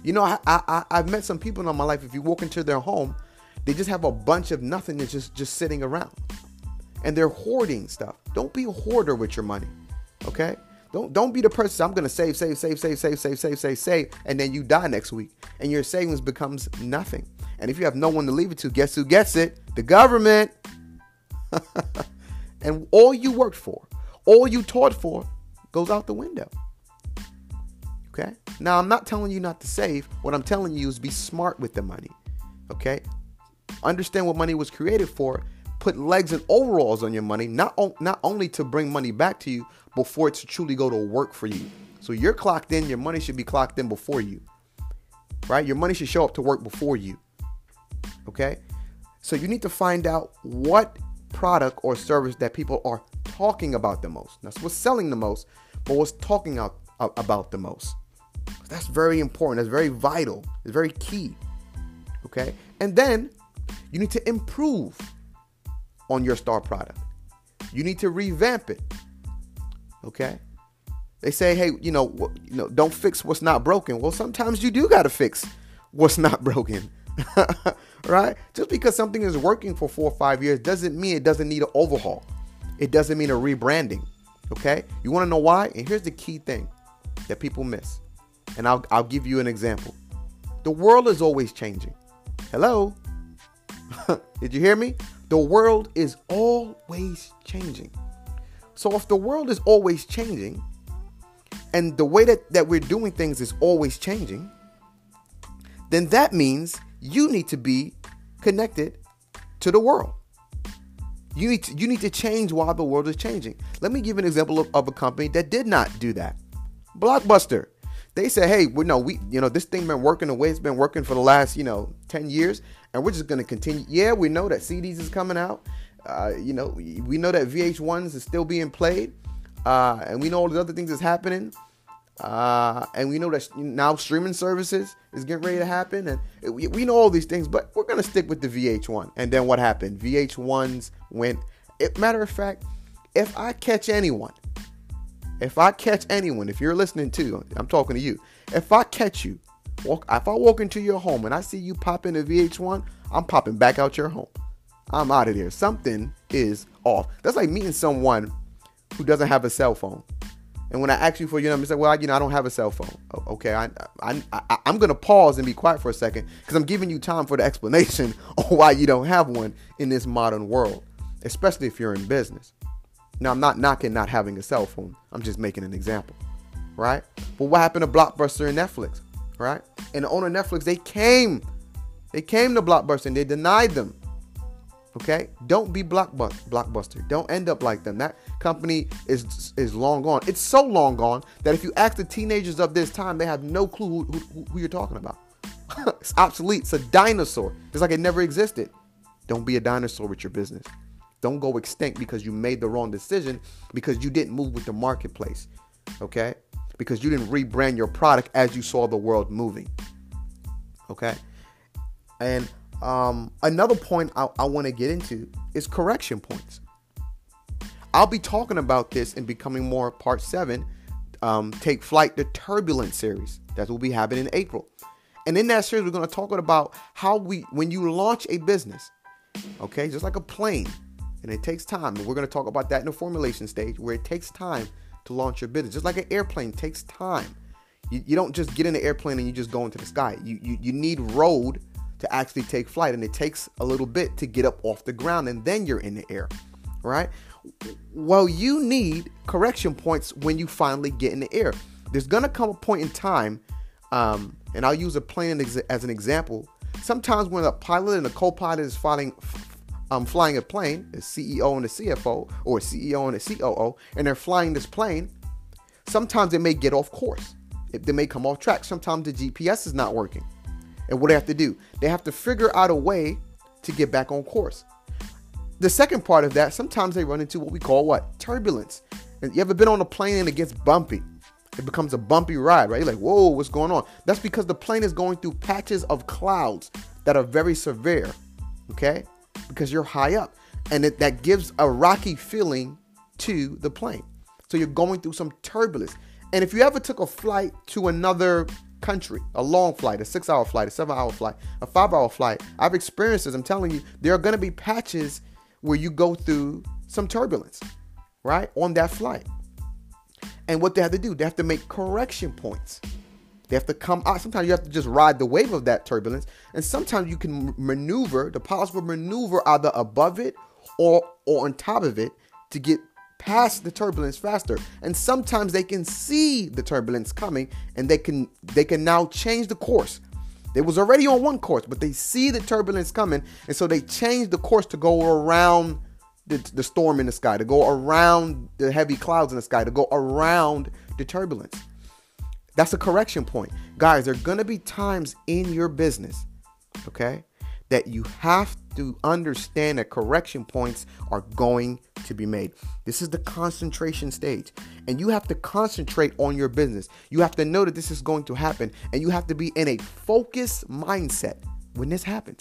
You 0.02 0.14
know, 0.14 0.22
I, 0.22 0.38
I, 0.46 0.84
I've 0.90 1.10
met 1.10 1.25
some 1.25 1.38
people 1.38 1.69
in 1.69 1.76
my 1.76 1.84
life, 1.84 2.04
if 2.04 2.14
you 2.14 2.22
walk 2.22 2.40
into 2.40 2.62
their 2.62 2.78
home, 2.78 3.14
they 3.66 3.75
just 3.75 3.90
have 3.90 4.04
a 4.04 4.12
bunch 4.12 4.50
of 4.50 4.62
nothingness 4.62 5.12
just, 5.12 5.34
just 5.34 5.54
sitting 5.54 5.82
around. 5.82 6.12
And 7.04 7.16
they're 7.16 7.28
hoarding 7.28 7.88
stuff. 7.88 8.16
Don't 8.34 8.52
be 8.52 8.64
a 8.64 8.70
hoarder 8.70 9.14
with 9.14 9.36
your 9.36 9.44
money. 9.44 9.68
Okay? 10.26 10.56
Don't 10.92 11.12
don't 11.12 11.32
be 11.32 11.40
the 11.40 11.50
person 11.50 11.84
I'm 11.84 11.92
gonna 11.92 12.08
save, 12.08 12.36
save, 12.36 12.56
save, 12.56 12.80
save, 12.80 12.98
save, 12.98 13.18
save, 13.18 13.38
save, 13.38 13.58
save, 13.58 13.78
save, 13.78 14.10
and 14.24 14.40
then 14.40 14.54
you 14.54 14.62
die 14.62 14.86
next 14.86 15.12
week. 15.12 15.30
And 15.60 15.70
your 15.70 15.82
savings 15.82 16.20
becomes 16.20 16.68
nothing. 16.80 17.28
And 17.58 17.70
if 17.70 17.78
you 17.78 17.84
have 17.84 17.96
no 17.96 18.08
one 18.08 18.24
to 18.26 18.32
leave 18.32 18.52
it 18.52 18.58
to, 18.58 18.70
guess 18.70 18.94
who 18.94 19.04
gets 19.04 19.36
it? 19.36 19.60
The 19.76 19.82
government. 19.82 20.50
and 22.62 22.86
all 22.90 23.12
you 23.12 23.32
worked 23.32 23.56
for, 23.56 23.86
all 24.24 24.46
you 24.46 24.62
taught 24.62 24.94
for, 24.94 25.28
goes 25.72 25.90
out 25.90 26.06
the 26.06 26.14
window. 26.14 26.48
Okay? 28.12 28.32
Now, 28.60 28.78
I'm 28.78 28.88
not 28.88 29.06
telling 29.06 29.30
you 29.30 29.40
not 29.40 29.60
to 29.60 29.66
save. 29.66 30.06
What 30.22 30.34
I'm 30.34 30.42
telling 30.42 30.72
you 30.72 30.88
is 30.88 30.98
be 30.98 31.10
smart 31.10 31.58
with 31.60 31.74
the 31.74 31.82
money. 31.82 32.10
Okay? 32.72 33.00
Understand 33.82 34.26
what 34.26 34.36
money 34.36 34.54
was 34.54 34.70
created 34.70 35.08
for. 35.08 35.44
Put 35.78 35.96
legs 35.96 36.32
and 36.32 36.44
overalls 36.48 37.02
on 37.02 37.12
your 37.12 37.22
money, 37.22 37.46
not, 37.46 37.78
not 38.00 38.19
only 38.25 38.48
to 38.50 38.64
bring 38.64 38.90
money 38.90 39.10
back 39.10 39.38
to 39.40 39.50
you, 39.50 39.66
but 39.94 40.06
for 40.06 40.28
it 40.28 40.34
to 40.34 40.46
truly 40.46 40.75
go 40.75 40.90
to 40.90 40.96
work 40.96 41.32
for 41.32 41.46
you. 41.46 41.70
So 42.00 42.12
you're 42.12 42.34
clocked 42.34 42.72
in, 42.72 42.88
your 42.88 42.98
money 42.98 43.20
should 43.20 43.36
be 43.36 43.44
clocked 43.44 43.78
in 43.78 43.88
before 43.88 44.20
you. 44.20 44.40
Right? 45.48 45.64
Your 45.64 45.76
money 45.76 45.94
should 45.94 46.08
show 46.08 46.25
up 46.25 46.34
to 46.34 46.42
work 46.42 46.62
before 46.62 46.96
you. 46.96 47.19
Okay? 48.28 48.56
So 49.20 49.36
you 49.36 49.48
need 49.48 49.62
to 49.62 49.69
find 49.69 50.06
out 50.06 50.32
what 50.42 50.98
product 51.32 51.80
or 51.82 51.96
service 51.96 52.36
that 52.36 52.52
people 52.52 52.80
are 52.84 53.02
talking 53.25 53.75
about 53.75 54.02
the 54.02 54.08
most. 54.08 54.42
That's 54.42 54.60
what's 54.62 54.75
selling 54.75 55.10
the 55.10 55.16
most, 55.16 55.46
but 55.84 55.96
what's 55.96 56.12
talking 56.12 56.58
out, 56.58 56.76
about 56.98 57.50
the 57.50 57.58
most. 57.58 57.94
That's 58.69 58.86
very 58.86 59.20
important. 59.20 59.58
That's 59.58 59.70
very 59.70 59.88
vital. 59.88 60.44
It's 60.64 60.72
very 60.72 60.90
key. 60.90 61.34
Okay? 62.26 62.54
And 62.80 62.94
then 62.94 63.30
you 63.92 63.98
need 63.98 64.10
to 64.10 64.28
improve 64.28 64.98
on 66.08 66.25
your 66.25 66.37
star 66.37 66.60
product. 66.60 66.99
You 67.72 67.84
need 67.84 67.99
to 68.00 68.10
revamp 68.10 68.70
it. 68.70 68.81
Okay? 70.05 70.38
They 71.20 71.31
say, 71.31 71.55
"Hey, 71.55 71.72
you 71.81 71.90
know, 71.90 72.32
you 72.44 72.56
know, 72.56 72.69
don't 72.69 72.94
fix 72.94 73.25
what's 73.25 73.43
not 73.43 73.64
broken." 73.64 74.00
Well, 74.00 74.12
sometimes 74.12 74.62
you 74.62 74.70
do 74.70 74.88
got 74.88 75.02
to 75.02 75.10
fix 75.10 75.44
what's 75.90 76.19
not 76.28 76.44
broken. 76.44 76.90
right? 78.06 78.37
Just 78.55 78.70
because 78.70 78.94
something 78.94 79.22
is 79.22 79.37
working 79.37 79.75
for 79.75 79.88
four 79.88 80.10
or 80.10 80.16
five 80.16 80.43
years 80.43 80.60
doesn't 80.60 80.99
mean 80.99 81.16
it 81.16 81.25
doesn't 81.25 81.49
need 81.49 81.62
an 81.62 81.69
overhaul. 81.75 82.25
It 82.78 82.90
doesn't 82.90 83.19
mean 83.19 83.31
a 83.31 83.34
rebranding. 83.34 84.06
Okay? 84.52 84.84
You 85.02 85.11
want 85.11 85.26
to 85.26 85.28
know 85.28 85.38
why? 85.38 85.70
And 85.75 85.88
here's 85.88 86.02
the 86.02 86.11
key 86.12 86.38
thing 86.38 86.69
that 87.26 87.40
people 87.40 87.64
miss. 87.64 88.00
And 88.56 88.66
I'll, 88.66 88.84
I'll 88.90 89.04
give 89.04 89.26
you 89.26 89.40
an 89.40 89.46
example. 89.46 89.94
The 90.62 90.70
world 90.70 91.08
is 91.08 91.20
always 91.20 91.52
changing. 91.52 91.94
Hello? 92.50 92.94
Did 94.40 94.54
you 94.54 94.61
hear 94.61 94.76
me? 94.76 94.94
The 95.28 95.38
world 95.38 95.90
is 95.94 96.16
always 96.28 97.32
changing. 97.44 97.90
So 98.75 98.94
if 98.94 99.08
the 99.08 99.16
world 99.16 99.50
is 99.50 99.60
always 99.60 100.04
changing, 100.06 100.62
and 101.75 101.96
the 101.96 102.04
way 102.04 102.25
that, 102.25 102.50
that 102.52 102.66
we're 102.66 102.80
doing 102.80 103.12
things 103.12 103.40
is 103.40 103.52
always 103.60 103.98
changing, 103.98 104.50
then 105.90 106.06
that 106.08 106.32
means 106.32 106.80
you 107.00 107.30
need 107.30 107.48
to 107.48 107.56
be 107.56 107.94
connected 108.40 108.98
to 109.60 109.70
the 109.70 109.80
world. 109.80 110.14
You 111.36 111.50
need 111.50 111.62
to, 111.64 111.75
you 111.75 111.86
need 111.86 112.00
to 112.00 112.10
change 112.10 112.52
while 112.52 112.75
the 112.75 112.84
world 112.84 113.06
is 113.08 113.16
changing. 113.16 113.60
Let 113.80 113.92
me 113.92 114.00
give 114.00 114.19
an 114.19 114.25
example 114.25 114.58
of, 114.58 114.69
of 114.75 114.88
a 114.88 114.92
company 114.92 115.28
that 115.28 115.50
did 115.50 115.66
not 115.66 115.98
do 115.98 116.12
that. 116.14 116.36
Blockbuster. 116.98 117.66
They 118.14 118.28
said, 118.28 118.48
"Hey, 118.48 118.66
we 118.66 118.84
know 118.84 118.98
we 118.98 119.20
you 119.30 119.40
know 119.40 119.48
this 119.48 119.64
thing 119.64 119.86
been 119.86 120.02
working 120.02 120.26
the 120.26 120.34
way 120.34 120.50
it's 120.50 120.58
been 120.58 120.76
working 120.76 121.04
for 121.04 121.14
the 121.14 121.20
last 121.20 121.56
you 121.56 121.62
know 121.62 121.94
ten 122.08 122.28
years, 122.28 122.62
and 122.94 123.05
we're 123.05 123.11
just 123.11 123.26
gonna 123.26 123.44
continue. 123.44 123.85
Yeah, 123.88 124.12
we 124.12 124.29
know 124.29 124.49
that 124.49 124.61
CDs 124.61 124.99
is 124.99 125.08
coming 125.08 125.37
out. 125.37 125.67
Uh, 126.06 126.32
you 126.38 126.52
know, 126.52 126.69
we 126.69 127.19
know 127.19 127.32
that 127.32 127.49
VH1s 127.49 128.14
is 128.14 128.23
still 128.23 128.44
being 128.44 128.70
played, 128.70 129.12
uh, 129.67 130.00
and 130.06 130.23
we 130.23 130.31
know 130.31 130.40
all 130.40 130.49
the 130.49 130.61
other 130.61 130.73
things 130.73 130.90
that's 130.90 131.02
happening. 131.02 131.52
Uh, 132.20 132.85
and 132.94 133.08
we 133.08 133.19
know 133.19 133.31
that 133.31 133.49
now 133.56 133.94
streaming 133.94 134.32
services 134.32 134.96
is 135.12 135.25
getting 135.25 135.44
ready 135.44 135.58
to 135.58 135.67
happen, 135.67 136.08
and 136.08 136.20
we, 136.55 136.67
we 136.69 136.85
know 136.85 136.96
all 136.96 137.11
these 137.11 137.26
things, 137.26 137.46
but 137.46 137.70
we're 137.75 137.85
gonna 137.85 138.02
stick 138.02 138.29
with 138.29 138.40
the 138.40 138.49
VH1. 138.49 139.12
And 139.17 139.31
then 139.31 139.46
what 139.46 139.58
happened? 139.58 140.00
VH1s 140.00 140.90
went. 141.11 141.38
It, 141.79 141.96
matter 141.96 142.20
of 142.23 142.31
fact, 142.31 142.64
if 143.14 143.37
I 143.38 143.52
catch 143.52 143.88
anyone, 143.88 144.32
if 145.40 145.58
I 145.58 145.70
catch 145.70 146.06
anyone, 146.11 146.49
if 146.49 146.61
you're 146.61 146.75
listening 146.75 147.11
to, 147.12 147.44
I'm 147.56 147.69
talking 147.69 147.94
to 147.94 148.02
you. 148.02 148.19
If 148.52 148.73
I 148.73 148.82
catch 148.82 149.25
you, 149.25 149.38
walk, 149.84 150.04
if 150.10 150.28
I 150.28 150.32
walk 150.32 150.60
into 150.60 150.80
your 150.80 150.98
home 150.98 151.25
and 151.25 151.34
I 151.34 151.40
see 151.40 151.58
you 151.58 151.75
pop 151.75 152.06
in 152.06 152.16
a 152.16 152.22
VH1, 152.22 152.84
I'm 153.12 153.25
popping 153.25 153.56
back 153.56 153.78
out 153.78 153.96
your 153.96 154.08
home. 154.08 154.28
I'm 154.90 155.10
out 155.10 155.28
of 155.28 155.36
there. 155.36 155.50
Something 155.50 156.12
is 156.30 156.66
off. 156.84 157.08
That's 157.22 157.36
like 157.36 157.50
meeting 157.50 157.72
someone 157.72 158.32
who 158.96 159.04
doesn't 159.04 159.28
have 159.28 159.44
a 159.44 159.50
cell 159.50 159.75
phone 159.75 160.02
and 160.70 160.80
when 160.80 160.90
I 160.90 160.94
ask 160.94 161.19
you 161.19 161.26
for 161.26 161.40
your 161.40 161.50
number, 161.50 161.62
you 161.62 161.66
say, 161.66 161.75
"Well, 161.75 161.98
you 161.98 162.06
know, 162.06 162.14
I 162.14 162.19
don't 162.19 162.30
have 162.30 162.44
a 162.44 162.50
cell 162.50 162.70
phone." 162.70 162.94
Okay, 163.26 163.54
I, 163.54 163.70
I, 164.02 164.22
I 164.32 164.58
am 164.66 164.78
gonna 164.78 164.94
pause 164.94 165.38
and 165.38 165.46
be 165.46 165.54
quiet 165.54 165.80
for 165.80 165.90
a 165.90 165.94
second 165.94 166.28
because 166.40 166.56
I'm 166.56 166.64
giving 166.64 166.90
you 166.90 166.98
time 166.98 167.26
for 167.26 167.36
the 167.36 167.42
explanation 167.44 168.14
on 168.38 168.56
why 168.56 168.72
you 168.72 168.86
don't 168.86 169.06
have 169.06 169.28
one 169.28 169.54
in 169.78 169.88
this 169.88 170.06
modern 170.06 170.48
world, 170.48 170.84
especially 171.22 171.66
if 171.66 171.80
you're 171.80 171.94
in 171.94 172.06
business. 172.06 172.52
Now, 173.20 173.30
I'm 173.30 173.40
not 173.40 173.58
knocking 173.58 173.92
not 173.92 174.08
having 174.08 174.38
a 174.38 174.42
cell 174.42 174.66
phone. 174.66 174.94
I'm 175.11 175.23
just 175.23 175.38
making 175.38 175.64
an 175.64 175.73
example, 175.73 176.14
right? 176.76 177.02
But 177.38 177.47
what 177.47 177.58
happened 177.58 177.82
to 177.82 177.90
Blockbuster 177.90 178.49
and 178.49 178.58
Netflix, 178.58 179.00
right? 179.38 179.62
And 179.95 180.04
the 180.04 180.09
owner 180.11 180.26
of 180.26 180.33
Netflix, 180.33 180.64
they 180.64 180.76
came, 180.76 181.42
they 182.12 182.23
came 182.23 182.54
to 182.54 182.62
Blockbuster 182.62 183.07
and 183.07 183.16
they 183.16 183.25
denied 183.25 183.71
them 183.73 183.95
Okay, 185.02 185.28
don't 185.47 185.73
be 185.73 185.85
blockbuster. 185.85 187.07
Don't 187.09 187.30
end 187.30 187.49
up 187.49 187.62
like 187.62 187.85
them. 187.85 187.99
That 187.99 188.16
company 188.40 188.88
is 189.07 189.52
is 189.57 189.73
long 189.73 190.02
gone. 190.02 190.21
It's 190.26 190.40
so 190.40 190.62
long 190.64 190.97
gone 190.97 191.23
that 191.45 191.54
if 191.54 191.62
you 191.62 191.73
ask 191.76 191.97
the 191.97 192.04
teenagers 192.04 192.59
of 192.59 192.75
this 192.75 192.90
time, 192.90 193.16
they 193.16 193.26
have 193.26 193.45
no 193.45 193.68
clue 193.68 194.04
who, 194.04 194.04
who, 194.04 194.45
who 194.50 194.59
you're 194.59 194.68
talking 194.68 194.97
about. 194.97 195.18
it's 195.87 196.12
obsolete. 196.16 196.62
It's 196.62 196.73
a 196.73 196.80
dinosaur. 196.80 197.54
It's 197.73 197.80
like 197.80 197.92
it 197.92 198.00
never 198.00 198.23
existed. 198.23 198.71
Don't 199.28 199.45
be 199.45 199.54
a 199.57 199.61
dinosaur 199.61 200.09
with 200.09 200.25
your 200.25 200.30
business. 200.30 200.64
Don't 201.21 201.38
go 201.38 201.57
extinct 201.59 201.99
because 202.00 202.25
you 202.25 202.33
made 202.33 202.61
the 202.61 202.68
wrong 202.68 202.90
decision 202.90 203.40
because 203.75 204.02
you 204.02 204.11
didn't 204.11 204.33
move 204.33 204.52
with 204.52 204.64
the 204.64 204.73
marketplace. 204.73 205.47
Okay, 206.00 206.35
because 206.78 207.04
you 207.04 207.11
didn't 207.11 207.26
rebrand 207.26 207.76
your 207.76 207.88
product 207.88 208.30
as 208.35 208.56
you 208.56 208.62
saw 208.62 208.87
the 208.87 208.97
world 208.97 209.30
moving. 209.30 209.68
Okay, 210.90 211.14
and 212.20 212.49
um, 212.80 213.30
another 213.42 213.75
point 213.75 214.12
I, 214.16 214.28
I 214.38 214.44
want 214.44 214.66
to 214.66 214.73
get 214.73 214.90
into 214.90 215.28
is 215.54 215.66
correction 215.66 216.20
points. 216.20 216.61
I'll 217.94 218.06
be 218.06 218.18
talking 218.18 218.58
about 218.58 218.90
this 218.90 219.14
in 219.14 219.25
Becoming 219.25 219.64
More 219.64 219.90
Part 219.90 220.20
7, 220.20 220.64
um, 221.23 221.50
Take 221.52 221.82
Flight, 221.82 222.16
the 222.16 222.25
Turbulence 222.26 222.97
series. 222.97 223.40
That 223.56 223.68
will 223.68 223.78
be 223.78 223.90
happening 223.90 224.26
in 224.26 224.30
April. 224.32 224.68
And 225.26 225.37
in 225.37 225.47
that 225.49 225.64
series, 225.64 225.85
we're 225.85 225.90
going 225.90 226.06
to 226.06 226.14
talk 226.14 226.32
about 226.32 226.75
how 226.94 227.16
we, 227.16 227.40
when 227.50 227.70
you 227.70 227.92
launch 227.92 228.26
a 228.30 228.38
business, 228.38 228.90
okay, 229.61 229.88
just 229.88 230.04
like 230.04 230.16
a 230.16 230.20
plane, 230.20 230.68
and 231.23 231.32
it 231.32 231.42
takes 231.42 231.64
time. 231.64 231.97
And 231.97 232.06
we're 232.06 232.14
going 232.14 232.26
to 232.26 232.32
talk 232.32 232.47
about 232.47 232.68
that 232.70 232.80
in 232.80 232.87
the 232.87 232.92
formulation 232.92 233.49
stage 233.49 233.78
where 233.78 233.94
it 233.94 234.04
takes 234.04 234.30
time 234.30 234.68
to 235.08 235.12
launch 235.12 235.40
your 235.40 235.48
business. 235.48 235.74
Just 235.74 235.84
like 235.84 235.96
an 235.96 236.06
airplane 236.10 236.52
takes 236.52 236.84
time. 236.84 237.34
You, 237.90 238.02
you 238.06 238.16
don't 238.16 238.34
just 238.34 238.54
get 238.54 238.66
in 238.66 238.74
the 238.74 238.82
airplane 238.82 239.18
and 239.18 239.26
you 239.26 239.32
just 239.32 239.50
go 239.50 239.64
into 239.64 239.78
the 239.78 239.86
sky. 239.86 240.16
You, 240.22 240.38
you, 240.40 240.58
you 240.60 240.72
need 240.72 241.00
road 241.00 241.60
to 241.98 242.14
actually 242.14 242.42
take 242.42 242.68
flight. 242.68 242.94
And 242.94 243.02
it 243.02 243.12
takes 243.12 243.48
a 243.60 243.64
little 243.64 243.86
bit 243.86 244.16
to 244.18 244.26
get 244.26 244.44
up 244.44 244.60
off 244.62 244.84
the 244.84 244.92
ground 244.92 245.28
and 245.28 245.44
then 245.44 245.66
you're 245.66 245.80
in 245.80 245.94
the 245.94 246.04
air, 246.10 246.28
right? 246.82 247.08
Well, 247.92 248.28
you 248.28 248.62
need 248.62 249.10
correction 249.26 249.74
points 249.74 250.14
when 250.16 250.38
you 250.38 250.46
finally 250.46 250.90
get 250.90 251.12
in 251.12 251.20
the 251.20 251.32
air. 251.32 251.52
There's 251.92 252.06
gonna 252.06 252.28
come 252.28 252.50
a 252.50 252.54
point 252.54 252.82
in 252.82 252.90
time, 252.90 253.40
um, 253.92 254.36
and 254.54 254.66
I'll 254.66 254.74
use 254.74 254.96
a 254.96 255.00
plane 255.00 255.40
as 255.40 255.84
an 255.84 255.90
example. 255.90 256.46
Sometimes 256.82 257.28
when 257.28 257.44
a 257.44 257.52
pilot 257.52 257.96
and 257.96 258.06
a 258.06 258.10
co-pilot 258.10 258.60
is 258.60 258.76
flying, 258.76 259.12
um, 259.90 260.04
flying 260.04 260.37
a 260.37 260.42
plane, 260.42 260.88
a 260.95 260.99
CEO 260.99 261.57
and 261.57 261.64
a 261.64 261.68
CFO, 261.68 262.30
or 262.45 262.59
a 262.59 262.61
CEO 262.61 263.09
and 263.09 263.16
a 263.16 263.21
COO, 263.21 263.76
and 263.97 264.07
they're 264.07 264.14
flying 264.14 264.52
this 264.52 264.66
plane, 264.66 265.11
sometimes 265.87 266.33
they 266.33 266.38
may 266.38 266.54
get 266.54 266.73
off 266.73 266.90
course. 266.90 267.35
They 267.73 267.92
may 267.92 268.07
come 268.07 268.26
off 268.26 268.38
track. 268.38 268.64
Sometimes 268.64 269.04
the 269.04 269.12
GPS 269.12 269.66
is 269.66 269.75
not 269.75 269.95
working. 269.95 270.25
And 270.88 271.00
what 271.00 271.09
they 271.09 271.14
have 271.14 271.26
to 271.26 271.35
do, 271.35 271.57
they 271.80 271.88
have 271.88 272.02
to 272.04 272.12
figure 272.12 272.54
out 272.57 272.71
a 272.71 272.75
way 272.75 273.18
to 273.62 273.73
get 273.73 273.90
back 273.90 274.11
on 274.11 274.23
course. 274.25 274.64
The 275.61 275.68
second 275.68 276.04
part 276.04 276.25
of 276.25 276.33
that, 276.35 276.54
sometimes 276.54 276.95
they 276.95 277.04
run 277.04 277.21
into 277.21 277.40
what 277.40 277.50
we 277.50 277.59
call 277.59 277.85
what? 277.85 278.18
Turbulence. 278.18 278.83
And 279.23 279.35
you 279.35 279.40
ever 279.40 279.54
been 279.54 279.68
on 279.68 279.80
a 279.80 279.85
plane 279.85 280.18
and 280.18 280.28
it 280.28 280.37
gets 280.37 280.52
bumpy? 280.52 281.02
It 281.59 281.64
becomes 281.64 281.92
a 281.92 281.99
bumpy 281.99 282.37
ride, 282.37 282.71
right? 282.71 282.78
You're 282.78 282.87
like, 282.87 283.00
whoa, 283.00 283.28
what's 283.28 283.49
going 283.49 283.73
on? 283.73 283.85
That's 284.07 284.21
because 284.21 284.47
the 284.47 284.54
plane 284.54 284.85
is 284.85 284.92
going 284.92 285.16
through 285.16 285.35
patches 285.35 285.83
of 285.85 286.07
clouds 286.07 286.71
that 287.04 287.16
are 287.16 287.25
very 287.25 287.54
severe, 287.54 288.12
okay? 288.71 289.02
Because 289.49 289.73
you're 289.73 289.83
high 289.83 290.17
up. 290.17 290.37
And 290.71 290.85
it, 290.85 290.99
that 290.99 291.23
gives 291.23 291.52
a 291.59 291.69
rocky 291.69 292.14
feeling 292.14 292.78
to 293.19 293.57
the 293.57 293.71
plane. 293.71 294.02
So 294.50 294.57
you're 294.57 294.67
going 294.67 295.00
through 295.00 295.14
some 295.14 295.33
turbulence. 295.43 295.97
And 296.33 296.45
if 296.45 296.52
you 296.52 296.62
ever 296.62 296.81
took 296.81 297.00
a 297.00 297.07
flight 297.07 297.52
to 297.69 297.88
another 297.88 298.47
country, 298.81 299.21
a 299.35 299.43
long 299.43 299.75
flight, 299.75 300.00
a 300.00 300.05
six 300.05 300.28
hour 300.28 300.45
flight, 300.45 300.69
a 300.69 300.71
seven 300.71 300.97
hour 300.97 301.11
flight, 301.11 301.35
a 301.62 301.67
five 301.67 301.93
hour 301.93 302.09
flight, 302.09 302.43
I've 302.59 302.75
experienced 302.75 303.25
this. 303.25 303.35
I'm 303.35 303.43
telling 303.43 303.71
you, 303.71 303.81
there 304.00 304.14
are 304.14 304.19
going 304.19 304.35
to 304.35 304.38
be 304.38 304.50
patches 304.50 305.21
where 305.62 305.76
you 305.76 305.90
go 305.90 306.14
through 306.14 306.62
some 306.87 307.09
turbulence, 307.09 307.61
right? 308.25 308.50
On 308.55 308.75
that 308.75 308.90
flight. 308.90 309.26
And 310.49 310.62
what 310.62 310.75
they 310.75 310.83
have 310.83 310.93
to 310.93 310.99
do, 310.99 311.14
they 311.14 311.25
have 311.25 311.37
to 311.37 311.43
make 311.43 311.67
correction 311.69 312.33
points. 312.33 312.81
They 313.49 313.57
have 313.57 313.67
to 313.67 313.75
come 313.75 314.02
out. 314.07 314.21
Sometimes 314.21 314.47
you 314.47 314.52
have 314.52 314.62
to 314.62 314.71
just 314.71 314.87
ride 314.87 315.19
the 315.19 315.26
wave 315.26 315.52
of 315.52 315.64
that 315.64 315.87
turbulence. 315.87 316.26
And 316.55 316.64
sometimes 316.64 317.09
you 317.09 317.17
can 317.17 317.55
maneuver, 317.57 318.31
the 318.31 318.40
pilots 318.40 318.73
will 318.75 318.83
maneuver 318.83 319.47
either 319.49 319.71
above 319.75 320.21
it 320.21 320.35
or, 320.78 321.02
or 321.26 321.47
on 321.47 321.55
top 321.55 321.83
of 321.83 321.99
it 321.99 322.12
to 322.50 322.59
get 322.59 322.81
past 323.19 323.64
the 323.64 323.71
turbulence 323.71 324.17
faster 324.17 324.57
and 324.83 324.97
sometimes 324.97 325.52
they 325.52 325.64
can 325.64 325.85
see 325.85 326.49
the 326.49 326.62
turbulence 326.62 327.12
coming 327.12 327.49
and 327.75 327.88
they 327.88 327.99
can 327.99 328.28
they 328.45 328.64
can 328.64 328.85
now 328.85 329.07
change 329.07 329.49
the 329.49 329.57
course 329.57 330.00
they 330.55 330.61
was 330.61 330.78
already 330.78 331.05
on 331.09 331.21
one 331.21 331.37
course 331.37 331.64
but 331.69 331.81
they 331.81 331.90
see 331.90 332.31
the 332.31 332.38
turbulence 332.38 332.93
coming 332.93 333.21
and 333.49 333.57
so 333.57 333.67
they 333.67 333.81
change 333.81 334.31
the 334.31 334.38
course 334.38 334.67
to 334.67 334.76
go 334.76 335.05
around 335.05 335.78
the, 336.28 336.38
the 336.55 336.62
storm 336.62 337.00
in 337.00 337.07
the 337.07 337.12
sky 337.12 337.37
to 337.37 337.45
go 337.45 337.69
around 337.69 338.49
the 338.59 338.71
heavy 338.71 338.97
clouds 338.97 339.33
in 339.33 339.37
the 339.37 339.43
sky 339.43 339.64
to 339.64 339.71
go 339.71 339.88
around 339.90 340.71
the 340.97 341.05
turbulence 341.05 341.61
that's 342.58 342.74
a 342.74 342.78
correction 342.78 343.24
point 343.24 343.50
guys 343.78 344.04
there 344.04 344.14
are 344.14 344.18
gonna 344.18 344.44
be 344.44 344.58
times 344.58 345.14
in 345.28 345.50
your 345.54 345.68
business 345.68 346.26
okay 346.86 347.24
that 347.68 347.86
you 347.86 348.02
have 348.20 348.56
to 348.76 348.96
understand 349.04 349.78
that 349.78 349.90
correction 349.90 350.44
points 350.44 350.86
are 351.10 351.22
going 351.34 351.78
to 352.06 352.14
be 352.14 352.24
made. 352.24 352.52
This 352.84 353.02
is 353.02 353.10
the 353.10 353.18
concentration 353.18 354.10
stage. 354.10 354.52
And 354.86 355.00
you 355.00 355.08
have 355.08 355.26
to 355.28 355.34
concentrate 355.34 356.12
on 356.18 356.36
your 356.36 356.48
business. 356.48 356.88
You 357.10 357.20
have 357.20 357.36
to 357.36 357.44
know 357.44 357.64
that 357.64 357.74
this 357.74 357.90
is 357.90 358.00
going 358.00 358.24
to 358.24 358.34
happen. 358.34 358.72
And 358.92 359.02
you 359.02 359.10
have 359.10 359.26
to 359.26 359.34
be 359.34 359.48
in 359.56 359.68
a 359.68 359.76
focused 359.78 360.68
mindset 360.68 361.36
when 361.74 361.88
this 361.88 362.02
happens. 362.02 362.40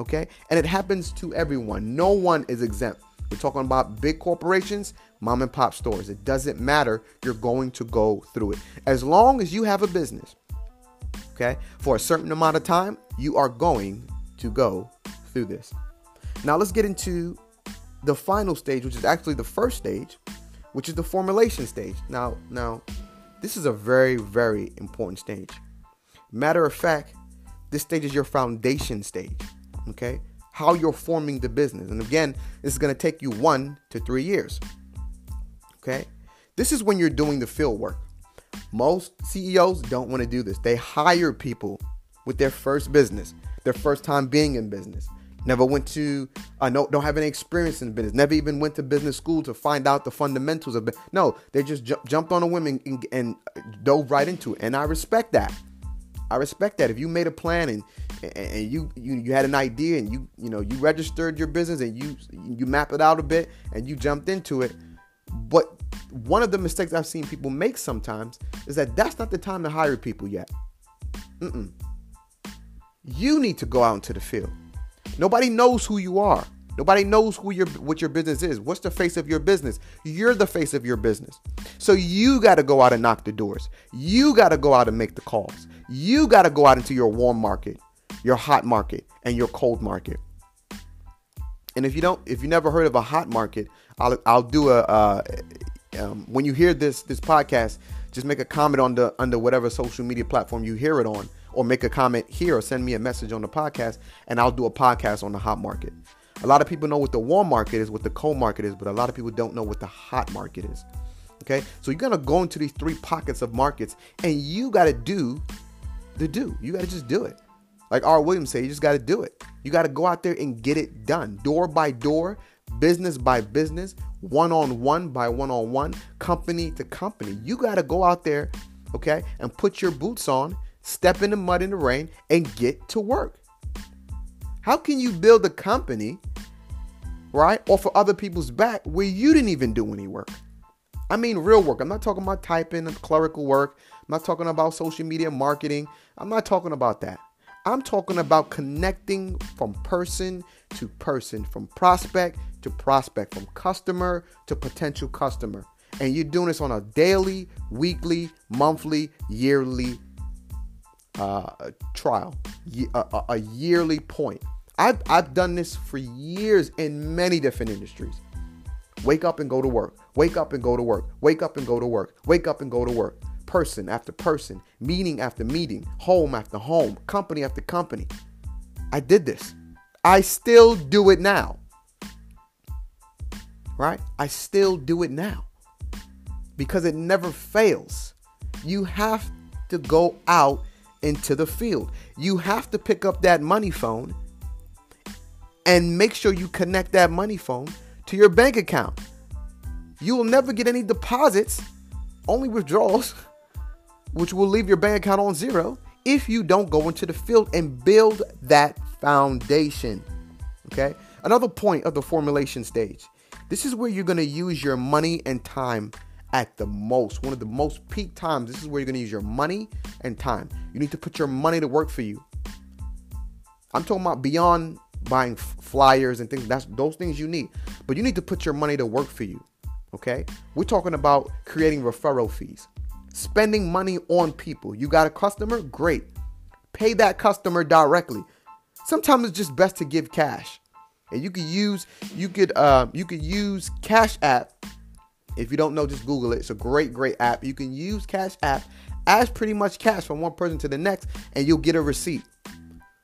Okay? 0.00 0.28
And 0.50 0.58
it 0.58 0.66
happens 0.66 1.12
to 1.12 1.34
everyone. 1.34 1.94
No 1.94 2.10
one 2.10 2.44
is 2.48 2.62
exempt. 2.62 3.00
We're 3.30 3.38
talking 3.38 3.60
about 3.60 4.00
big 4.00 4.18
corporations, 4.18 4.94
mom 5.20 5.42
and 5.42 5.52
pop 5.52 5.74
stores. 5.74 6.08
It 6.08 6.24
doesn't 6.24 6.60
matter. 6.60 7.02
You're 7.24 7.34
going 7.34 7.70
to 7.72 7.84
go 7.84 8.24
through 8.32 8.52
it. 8.52 8.58
As 8.86 9.04
long 9.04 9.40
as 9.40 9.52
you 9.52 9.64
have 9.64 9.82
a 9.82 9.86
business, 9.86 10.36
okay, 11.34 11.56
for 11.78 11.96
a 11.96 12.00
certain 12.00 12.32
amount 12.32 12.56
of 12.56 12.64
time, 12.64 12.96
you 13.18 13.36
are 13.36 13.48
going 13.48 14.08
to 14.38 14.50
go 14.50 14.90
through 15.32 15.46
this. 15.46 15.72
Now 16.44 16.56
let's 16.56 16.72
get 16.72 16.84
into 16.84 17.36
the 18.04 18.14
final 18.14 18.54
stage, 18.54 18.84
which 18.84 18.96
is 18.96 19.04
actually 19.04 19.34
the 19.34 19.44
first 19.44 19.76
stage, 19.76 20.18
which 20.72 20.88
is 20.88 20.94
the 20.94 21.02
formulation 21.02 21.66
stage. 21.66 21.96
Now, 22.08 22.36
now, 22.50 22.82
this 23.42 23.56
is 23.56 23.66
a 23.66 23.72
very, 23.72 24.16
very 24.16 24.72
important 24.78 25.18
stage. 25.18 25.50
Matter 26.32 26.64
of 26.64 26.74
fact, 26.74 27.14
this 27.70 27.82
stage 27.82 28.04
is 28.04 28.14
your 28.14 28.24
foundation 28.24 29.02
stage. 29.02 29.40
Okay, 29.88 30.20
how 30.58 30.74
you're 30.74 30.92
forming 30.92 31.38
the 31.38 31.48
business, 31.48 31.90
and 31.90 32.00
again, 32.00 32.34
this 32.62 32.72
is 32.72 32.78
going 32.78 32.92
to 32.92 32.98
take 32.98 33.22
you 33.22 33.30
one 33.30 33.78
to 33.90 34.00
three 34.00 34.24
years. 34.24 34.58
Okay, 35.76 36.04
this 36.56 36.72
is 36.72 36.82
when 36.82 36.98
you're 36.98 37.10
doing 37.10 37.38
the 37.38 37.46
field 37.46 37.78
work. 37.78 37.98
Most 38.72 39.12
CEOs 39.24 39.82
don't 39.82 40.08
want 40.08 40.22
to 40.22 40.28
do 40.28 40.42
this. 40.42 40.58
They 40.58 40.74
hire 40.74 41.32
people 41.32 41.80
with 42.26 42.38
their 42.38 42.50
first 42.50 42.90
business 42.92 43.34
their 43.64 43.72
first 43.74 44.02
time 44.02 44.26
being 44.28 44.54
in 44.54 44.70
business. 44.70 45.08
Never 45.44 45.62
went 45.62 45.86
to, 45.88 46.26
uh, 46.60 46.70
no, 46.70 46.86
don't 46.86 47.02
have 47.02 47.18
any 47.18 47.26
experience 47.26 47.82
in 47.82 47.92
business. 47.92 48.14
Never 48.14 48.32
even 48.32 48.60
went 48.60 48.74
to 48.76 48.82
business 48.82 49.16
school 49.16 49.42
to 49.42 49.52
find 49.52 49.86
out 49.86 50.04
the 50.06 50.10
fundamentals 50.10 50.74
of 50.74 50.88
it. 50.88 50.96
No, 51.12 51.36
they 51.52 51.62
just 51.62 51.84
ju- 51.84 52.00
jumped 52.06 52.32
on 52.32 52.42
a 52.42 52.46
woman 52.46 52.80
and, 52.86 53.06
and 53.12 53.36
dove 53.82 54.10
right 54.10 54.26
into 54.26 54.54
it. 54.54 54.62
And 54.62 54.74
I 54.74 54.84
respect 54.84 55.32
that. 55.32 55.52
I 56.30 56.36
respect 56.36 56.78
that. 56.78 56.90
If 56.90 56.98
you 56.98 57.08
made 57.08 57.26
a 57.26 57.30
plan 57.30 57.68
and 57.68 57.82
and 58.34 58.70
you, 58.70 58.90
you 58.96 59.14
you 59.14 59.32
had 59.32 59.44
an 59.44 59.54
idea 59.54 59.98
and 59.98 60.12
you 60.12 60.28
you 60.36 60.50
know 60.50 60.60
you 60.60 60.76
registered 60.76 61.38
your 61.38 61.48
business 61.48 61.80
and 61.80 61.96
you 62.02 62.16
you 62.32 62.66
map 62.66 62.92
it 62.92 63.00
out 63.00 63.18
a 63.18 63.22
bit 63.22 63.48
and 63.72 63.88
you 63.88 63.96
jumped 63.96 64.28
into 64.28 64.62
it, 64.62 64.74
but 65.32 65.80
one 66.10 66.42
of 66.42 66.50
the 66.50 66.58
mistakes 66.58 66.92
I've 66.92 67.06
seen 67.06 67.26
people 67.26 67.50
make 67.50 67.76
sometimes 67.78 68.38
is 68.66 68.76
that 68.76 68.96
that's 68.96 69.18
not 69.18 69.30
the 69.30 69.38
time 69.38 69.62
to 69.64 69.70
hire 69.70 69.96
people 69.96 70.28
yet. 70.28 70.50
Mm-mm. 71.40 71.72
You 73.04 73.40
need 73.40 73.58
to 73.58 73.66
go 73.66 73.82
out 73.82 73.94
into 73.94 74.12
the 74.12 74.20
field. 74.20 74.50
Nobody 75.18 75.48
knows 75.48 75.86
who 75.86 75.98
you 75.98 76.18
are. 76.18 76.44
Nobody 76.78 77.02
knows 77.02 77.36
who 77.36 77.50
your 77.50 77.66
what 77.66 78.00
your 78.00 78.08
business 78.08 78.42
is. 78.42 78.60
What's 78.60 78.80
the 78.80 78.90
face 78.90 79.16
of 79.16 79.28
your 79.28 79.40
business? 79.40 79.80
You're 80.04 80.34
the 80.34 80.46
face 80.46 80.74
of 80.74 80.86
your 80.86 80.96
business. 80.96 81.40
So 81.78 81.92
you 81.92 82.40
got 82.40 82.54
to 82.54 82.62
go 82.62 82.80
out 82.80 82.92
and 82.92 83.02
knock 83.02 83.24
the 83.24 83.32
doors. 83.32 83.68
You 83.92 84.34
got 84.34 84.50
to 84.50 84.56
go 84.56 84.74
out 84.74 84.86
and 84.86 84.96
make 84.96 85.16
the 85.16 85.20
calls. 85.22 85.66
You 85.88 86.26
got 86.26 86.42
to 86.42 86.50
go 86.50 86.66
out 86.66 86.76
into 86.76 86.94
your 86.94 87.08
warm 87.08 87.38
market, 87.38 87.78
your 88.22 88.36
hot 88.36 88.64
market, 88.64 89.06
and 89.22 89.36
your 89.36 89.48
cold 89.48 89.82
market. 89.82 90.18
And 91.76 91.86
if 91.86 91.94
you 91.94 92.00
don't, 92.00 92.20
if 92.26 92.42
you 92.42 92.48
never 92.48 92.70
heard 92.70 92.86
of 92.86 92.94
a 92.94 93.00
hot 93.00 93.28
market, 93.28 93.68
I'll 93.98 94.18
I'll 94.26 94.42
do 94.42 94.70
a 94.70 94.80
uh, 94.80 95.22
um, 95.98 96.26
when 96.26 96.44
you 96.44 96.52
hear 96.52 96.74
this 96.74 97.02
this 97.02 97.20
podcast, 97.20 97.78
just 98.12 98.26
make 98.26 98.38
a 98.38 98.44
comment 98.44 98.80
on 98.80 98.94
the 98.94 99.14
under 99.18 99.38
whatever 99.38 99.70
social 99.70 100.04
media 100.04 100.24
platform 100.24 100.64
you 100.64 100.74
hear 100.74 101.00
it 101.00 101.06
on 101.06 101.28
or 101.52 101.64
make 101.64 101.84
a 101.84 101.88
comment 101.88 102.28
here 102.28 102.56
or 102.56 102.62
send 102.62 102.84
me 102.84 102.94
a 102.94 102.98
message 102.98 103.32
on 103.32 103.42
the 103.42 103.48
podcast 103.48 103.98
and 104.26 104.40
I'll 104.40 104.52
do 104.52 104.66
a 104.66 104.70
podcast 104.70 105.22
on 105.22 105.32
the 105.32 105.38
hot 105.38 105.58
market. 105.58 105.92
A 106.42 106.46
lot 106.46 106.60
of 106.60 106.68
people 106.68 106.88
know 106.88 106.98
what 106.98 107.12
the 107.12 107.18
warm 107.18 107.48
market 107.48 107.76
is, 107.76 107.90
what 107.90 108.02
the 108.02 108.10
cold 108.10 108.36
market 108.36 108.64
is, 108.64 108.74
but 108.74 108.86
a 108.86 108.92
lot 108.92 109.08
of 109.08 109.14
people 109.14 109.30
don't 109.30 109.54
know 109.54 109.62
what 109.62 109.80
the 109.80 109.86
hot 109.86 110.32
market 110.32 110.64
is. 110.66 110.84
Okay? 111.42 111.64
So 111.80 111.90
you're 111.90 112.10
to 112.10 112.18
go 112.18 112.42
into 112.42 112.58
these 112.58 112.72
three 112.72 112.94
pockets 112.96 113.42
of 113.42 113.54
markets 113.54 113.96
and 114.22 114.34
you 114.40 114.70
got 114.70 114.84
to 114.84 114.92
do 114.92 115.42
the 116.18 116.28
do. 116.28 116.56
You 116.60 116.72
got 116.72 116.82
to 116.82 116.86
just 116.86 117.08
do 117.08 117.24
it. 117.24 117.40
Like 117.90 118.04
R. 118.04 118.20
Williams 118.20 118.50
said, 118.50 118.62
you 118.62 118.68
just 118.68 118.82
got 118.82 118.92
to 118.92 118.98
do 118.98 119.22
it. 119.22 119.42
You 119.64 119.70
got 119.70 119.82
to 119.82 119.88
go 119.88 120.06
out 120.06 120.22
there 120.22 120.34
and 120.34 120.60
get 120.60 120.76
it 120.76 121.06
done. 121.06 121.38
Door 121.42 121.68
by 121.68 121.90
door, 121.90 122.38
business 122.78 123.16
by 123.16 123.40
business, 123.40 123.94
one 124.20 124.52
on 124.52 124.80
one 124.80 125.08
by 125.08 125.28
one 125.28 125.50
on 125.50 125.72
one, 125.72 125.94
company 126.18 126.70
to 126.72 126.84
company. 126.84 127.38
You 127.42 127.56
got 127.56 127.76
to 127.76 127.82
go 127.82 128.04
out 128.04 128.24
there, 128.24 128.50
okay, 128.94 129.22
and 129.38 129.52
put 129.52 129.80
your 129.80 129.90
boots 129.90 130.28
on 130.28 130.56
step 130.88 131.22
in 131.22 131.30
the 131.30 131.36
mud 131.36 131.62
in 131.62 131.70
the 131.70 131.76
rain, 131.76 132.08
and 132.30 132.54
get 132.56 132.88
to 132.88 133.00
work. 133.00 133.40
How 134.62 134.76
can 134.76 134.98
you 134.98 135.12
build 135.12 135.44
a 135.44 135.50
company, 135.50 136.18
right, 137.32 137.60
off 137.68 137.86
of 137.86 137.92
other 137.94 138.14
people's 138.14 138.50
back 138.50 138.82
where 138.84 139.06
you 139.06 139.34
didn't 139.34 139.50
even 139.50 139.72
do 139.72 139.92
any 139.92 140.08
work? 140.08 140.30
I 141.10 141.16
mean, 141.16 141.38
real 141.38 141.62
work. 141.62 141.80
I'm 141.80 141.88
not 141.88 142.02
talking 142.02 142.22
about 142.22 142.42
typing 142.42 142.86
clerical 142.86 143.46
work. 143.46 143.78
I'm 144.08 144.14
not 144.14 144.24
talking 144.24 144.46
about 144.46 144.72
social 144.72 145.04
media 145.04 145.30
marketing. 145.30 145.86
I'm 146.16 146.30
not 146.30 146.46
talking 146.46 146.72
about 146.72 147.02
that. 147.02 147.18
I'm 147.66 147.82
talking 147.82 148.16
about 148.16 148.48
connecting 148.48 149.36
from 149.56 149.74
person 149.84 150.42
to 150.76 150.88
person, 150.88 151.44
from 151.44 151.66
prospect 151.66 152.38
to 152.62 152.70
prospect, 152.70 153.34
from 153.34 153.44
customer 153.52 154.24
to 154.46 154.56
potential 154.56 155.08
customer. 155.08 155.62
And 156.00 156.14
you're 156.14 156.24
doing 156.24 156.46
this 156.46 156.62
on 156.62 156.72
a 156.72 156.80
daily, 156.80 157.50
weekly, 157.70 158.30
monthly, 158.48 159.10
yearly 159.28 159.98
uh, 161.18 161.50
trial, 161.92 162.34
a, 162.94 163.22
a 163.28 163.36
yearly 163.36 164.00
point. 164.00 164.42
I've, 164.78 165.02
I've 165.10 165.34
done 165.34 165.54
this 165.54 165.76
for 165.76 165.98
years 165.98 166.70
in 166.78 167.14
many 167.14 167.40
different 167.40 167.72
industries. 167.72 168.14
Wake 169.04 169.24
up 169.24 169.38
and 169.38 169.50
go 169.50 169.60
to 169.60 169.68
work. 169.68 169.98
Wake 170.16 170.38
up 170.38 170.54
and 170.54 170.62
go 170.62 170.78
to 170.78 170.82
work. 170.82 171.04
Wake 171.20 171.42
up 171.42 171.58
and 171.58 171.66
go 171.66 171.78
to 171.78 171.86
work. 171.86 172.16
Wake 172.24 172.46
up 172.46 172.62
and 172.62 172.70
go 172.70 172.86
to 172.86 172.92
work. 172.92 173.22
Person 173.48 173.88
after 173.88 174.12
person, 174.12 174.60
meeting 174.78 175.22
after 175.22 175.42
meeting, 175.42 175.86
home 175.96 176.34
after 176.34 176.58
home, 176.58 176.98
company 177.06 177.44
after 177.44 177.62
company. 177.62 178.06
I 178.92 179.00
did 179.00 179.24
this. 179.24 179.54
I 180.04 180.20
still 180.20 180.76
do 180.76 181.08
it 181.08 181.18
now. 181.18 181.58
Right? 183.78 184.00
I 184.18 184.26
still 184.26 184.76
do 184.76 185.02
it 185.02 185.10
now 185.10 185.46
because 186.58 186.84
it 186.84 186.94
never 186.94 187.30
fails. 187.30 188.12
You 188.64 188.84
have 188.84 189.24
to 189.70 189.78
go 189.78 190.16
out 190.28 190.64
into 191.00 191.34
the 191.34 191.46
field. 191.46 191.90
You 192.18 192.36
have 192.36 192.70
to 192.72 192.78
pick 192.78 193.06
up 193.06 193.22
that 193.22 193.40
money 193.40 193.70
phone 193.70 194.14
and 195.64 195.96
make 195.96 196.12
sure 196.12 196.34
you 196.34 196.48
connect 196.48 196.92
that 196.92 197.10
money 197.10 197.38
phone 197.38 197.68
to 198.06 198.16
your 198.16 198.28
bank 198.28 198.58
account. 198.58 199.00
You 200.02 200.16
will 200.16 200.24
never 200.24 200.52
get 200.52 200.68
any 200.68 200.82
deposits, 200.82 201.62
only 202.26 202.50
withdrawals, 202.50 203.14
which 204.18 204.32
will 204.32 204.48
leave 204.48 204.66
your 204.66 204.76
bank 204.76 204.96
account 204.96 205.20
on 205.20 205.32
zero 205.32 205.78
if 206.04 206.28
you 206.28 206.42
don't 206.42 206.68
go 206.70 206.88
into 206.88 207.06
the 207.06 207.12
field 207.12 207.48
and 207.54 207.84
build 207.84 208.22
that 208.42 208.76
foundation. 209.00 210.02
Okay? 210.72 210.94
Another 211.22 211.48
point 211.48 211.84
of 211.84 211.94
the 211.94 212.02
formulation 212.02 212.64
stage. 212.64 213.06
This 213.48 213.64
is 213.64 213.76
where 213.76 213.88
you're 213.88 214.04
going 214.04 214.16
to 214.16 214.24
use 214.24 214.62
your 214.62 214.76
money 214.76 215.22
and 215.24 215.44
time 215.44 215.92
at 216.32 216.56
the 216.56 216.66
most. 216.66 217.22
One 217.22 217.32
of 217.32 217.38
the 217.38 217.46
most 217.46 217.88
peak 217.90 218.16
times. 218.16 218.50
This 218.50 218.60
is 218.60 218.68
where 218.68 218.80
you're 218.80 218.86
going 218.86 218.94
to 218.94 219.00
use 219.00 219.12
your 219.12 219.20
money 219.20 219.68
and 220.00 220.18
time. 220.18 220.48
You 220.74 220.80
need 220.80 220.90
to 220.90 220.98
put 220.98 221.18
your 221.18 221.28
money 221.28 221.60
to 221.60 221.68
work 221.68 221.88
for 221.88 222.02
you. 222.02 222.22
I'm 223.72 223.84
talking 223.84 224.02
about 224.02 224.20
beyond 224.20 224.78
buying 225.08 225.36
flyers 225.36 226.18
and 226.18 226.28
things. 226.28 226.48
That's 226.48 226.64
those 226.64 226.96
things 226.96 227.20
you 227.20 227.28
need. 227.28 227.50
But 227.86 227.96
you 227.96 228.02
need 228.02 228.16
to 228.16 228.22
put 228.22 228.44
your 228.44 228.54
money 228.54 228.76
to 228.78 228.84
work 228.84 229.06
for 229.06 229.24
you. 229.24 229.42
Okay? 229.94 230.24
We're 230.56 230.64
talking 230.64 230.94
about 230.94 231.30
creating 231.44 231.82
referral 231.82 232.28
fees. 232.30 232.66
Spending 233.18 233.72
money 233.72 233.98
on 234.06 234.30
people. 234.30 234.76
You 234.76 234.86
got 234.86 235.08
a 235.08 235.10
customer? 235.10 235.60
Great. 235.60 236.04
Pay 236.72 236.94
that 236.94 237.18
customer 237.18 237.64
directly. 237.64 238.22
Sometimes 238.86 239.26
it's 239.26 239.36
just 239.36 239.56
best 239.56 239.74
to 239.78 239.84
give 239.84 240.12
cash. 240.12 240.60
And 241.10 241.20
you 241.20 241.28
could 241.28 241.42
use 241.42 241.88
you 242.14 242.28
could 242.28 242.56
uh, 242.56 242.86
you 242.92 243.04
could 243.04 243.20
use 243.20 243.72
Cash 243.82 244.18
App. 244.22 244.52
If 245.36 245.50
you 245.50 245.56
don't 245.56 245.74
know, 245.74 245.84
just 245.84 246.06
Google 246.06 246.32
it. 246.32 246.36
It's 246.36 246.50
a 246.50 246.54
great, 246.54 246.92
great 246.92 247.16
app. 247.18 247.42
You 247.42 247.54
can 247.54 247.72
use 247.72 248.06
Cash 248.06 248.36
App 248.44 248.62
as 249.08 249.28
pretty 249.28 249.52
much 249.52 249.80
cash 249.80 250.04
from 250.04 250.20
one 250.20 250.34
person 250.34 250.56
to 250.58 250.68
the 250.68 250.78
next, 250.78 251.08
and 251.32 251.44
you'll 251.44 251.58
get 251.58 251.74
a 251.74 251.82
receipt. 251.82 252.22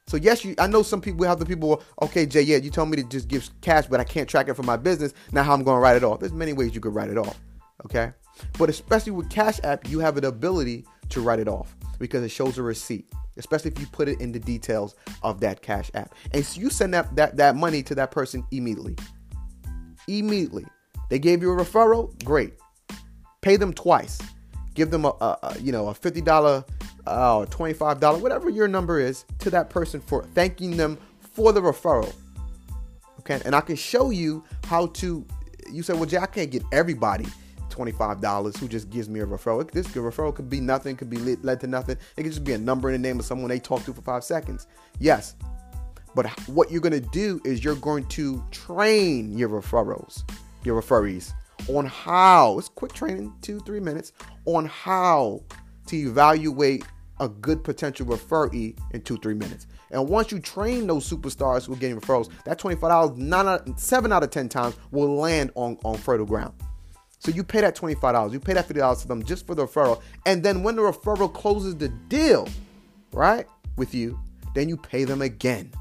So 0.07 0.17
yes, 0.17 0.45
you. 0.45 0.55
I 0.61 0.69
know 0.69 0.85
some 0.85 1.01
people 1.01 1.27
have 1.27 1.41
the 1.41 1.47
people. 1.47 1.83
Okay, 2.03 2.25
Jay, 2.25 2.43
yeah, 2.43 2.59
you 2.59 2.71
told 2.71 2.89
me 2.89 2.99
to 2.99 3.03
just 3.03 3.27
give 3.27 3.51
cash, 3.63 3.87
but 3.87 3.99
I 3.99 4.05
can't 4.05 4.29
track 4.29 4.47
it 4.49 4.55
for 4.55 4.63
my 4.63 4.77
business. 4.77 5.13
Now, 5.33 5.43
how 5.43 5.55
I'm 5.55 5.65
going 5.65 5.77
to 5.77 5.81
write 5.81 5.97
it 5.97 6.05
off? 6.05 6.21
There's 6.21 6.33
many 6.33 6.53
ways 6.53 6.73
you 6.73 6.81
could 6.81 6.95
write 6.95 7.11
it 7.11 7.19
off. 7.19 7.37
Okay, 7.85 8.13
but 8.59 8.69
especially 8.69 9.13
with 9.13 9.31
Cash 9.31 9.61
App, 9.65 9.89
you 9.89 9.99
have 9.99 10.17
an 10.17 10.25
ability 10.25 10.87
to 11.11 11.21
write 11.21 11.41
it 11.41 11.49
off 11.49 11.75
because 11.99 12.23
it 12.23 12.31
shows 12.31 12.59
a 12.59 12.63
receipt. 12.63 13.11
Especially 13.37 13.73
if 13.73 13.81
you 13.81 13.87
put 13.89 14.09
it 14.09 14.21
in 14.21 14.31
the 14.31 14.39
details 14.39 14.95
of 15.25 15.41
that 15.41 15.61
Cash 15.61 15.91
App, 15.95 16.15
and 16.33 16.47
so 16.47 16.61
you 16.61 16.71
send 16.71 16.95
that 16.95 17.17
that 17.17 17.37
that 17.37 17.57
money 17.57 17.83
to 17.83 17.95
that 17.97 18.11
person 18.13 18.45
immediately. 18.53 18.97
Immediately, 20.07 20.67
they 21.11 21.19
gave 21.19 21.43
you 21.43 21.51
a 21.53 21.57
referral. 21.57 22.23
Great, 22.25 22.55
pay 23.41 23.57
them 23.57 23.73
twice. 23.73 24.21
Give 24.75 24.91
them 24.91 25.05
a, 25.05 25.09
a, 25.21 25.39
a 25.43 25.59
you 25.61 25.73
know 25.73 25.89
a 25.89 25.95
fifty 25.95 26.21
dollar 26.21 26.65
uh, 27.07 27.45
$25, 27.47 28.21
whatever 28.21 28.49
your 28.49 28.69
number 28.69 28.99
is, 28.99 29.25
to 29.39 29.51
that 29.51 29.71
person 29.71 30.01
for 30.01 30.25
thanking 30.35 30.77
them 30.77 30.99
for 31.21 31.53
the 31.53 31.61
referral. 31.61 32.15
Okay, 33.21 33.41
and 33.45 33.55
I 33.55 33.61
can 33.61 33.77
show 33.77 34.11
you 34.11 34.45
how 34.67 34.87
to. 34.87 35.25
You 35.71 35.83
say, 35.83 35.95
well, 35.95 36.05
Jay, 36.05 36.19
I 36.19 36.27
can't 36.27 36.51
get 36.51 36.63
everybody 36.73 37.27
$25 37.75 38.59
who 38.59 38.69
just 38.69 38.91
gives 38.91 39.09
me 39.09 39.21
a 39.21 39.27
referral. 39.27 39.71
This 39.71 39.87
referral 39.89 40.35
could 40.35 40.49
be 40.49 40.61
nothing, 40.61 40.97
could 40.97 41.11
be 41.11 41.19
led 41.19 41.61
to 41.61 41.67
nothing. 41.67 41.97
It 42.17 42.23
could 42.23 42.33
just 42.33 42.45
be 42.45 42.53
a 42.53 42.59
number 42.59 42.91
in 42.91 43.01
the 43.01 43.09
name 43.09 43.19
of 43.19 43.25
someone 43.25 43.49
they 43.49 43.59
talk 43.59 43.85
to 43.85 43.93
for 43.93 44.03
five 44.03 44.25
seconds. 44.25 44.67
Yes, 45.01 45.35
but 46.15 46.27
what 46.49 46.71
you're 46.71 46.81
going 46.81 46.93
to 46.93 47.09
do 47.11 47.41
is 47.45 47.65
you're 47.65 47.75
going 47.77 48.07
to 48.09 48.45
train 48.51 49.37
your 49.37 49.49
referrals, 49.49 50.23
your 50.65 50.77
referees, 50.77 51.35
on 51.69 51.87
how, 51.87 52.59
it's 52.59 52.69
quick 52.69 52.93
training, 52.93 53.33
two, 53.41 53.59
three 53.61 53.81
minutes, 53.81 54.13
on 54.45 54.67
how 54.67 55.43
to 55.87 55.97
evaluate 55.97 56.85
a 57.21 57.29
good 57.29 57.63
potential 57.65 58.07
referee 58.07 58.77
in 58.93 59.01
two, 59.03 59.17
three 59.19 59.35
minutes. 59.35 59.67
And 59.91 60.09
once 60.09 60.33
you 60.33 60.41
train 60.41 60.87
those 60.87 61.09
superstars 61.09 61.67
who 61.67 61.73
are 61.73 61.77
getting 61.77 61.99
referrals, 61.99 62.29
that 62.45 62.59
$25, 62.59 63.17
nine 63.17 63.47
out, 63.47 63.79
seven 63.79 64.13
out 64.13 64.23
of 64.23 64.31
10 64.31 64.49
times 64.49 64.77
will 64.91 65.15
land 65.15 65.53
on, 65.55 65.79
on 65.85 65.97
fertile 65.97 66.27
ground. 66.27 66.55
So 67.25 67.31
you 67.31 67.43
pay 67.43 67.63
that 67.63 67.75
$25, 67.75 68.33
you 68.35 68.39
pay 68.39 68.53
that 68.53 68.69
$50 68.69 69.01
to 69.01 69.09
them 69.09 69.23
just 69.25 69.47
for 69.47 69.55
the 69.55 69.67
referral. 69.67 70.03
And 70.27 70.43
then 70.43 70.63
when 70.63 70.77
the 70.77 70.83
referral 70.83 71.33
closes 71.33 71.75
the 71.75 71.89
deal, 71.89 72.47
right, 73.13 73.47
with 73.77 73.95
you, 73.95 74.19
then 74.55 74.69
you 74.69 74.77
pay 74.77 75.05
them 75.05 75.23
again. 75.23 75.73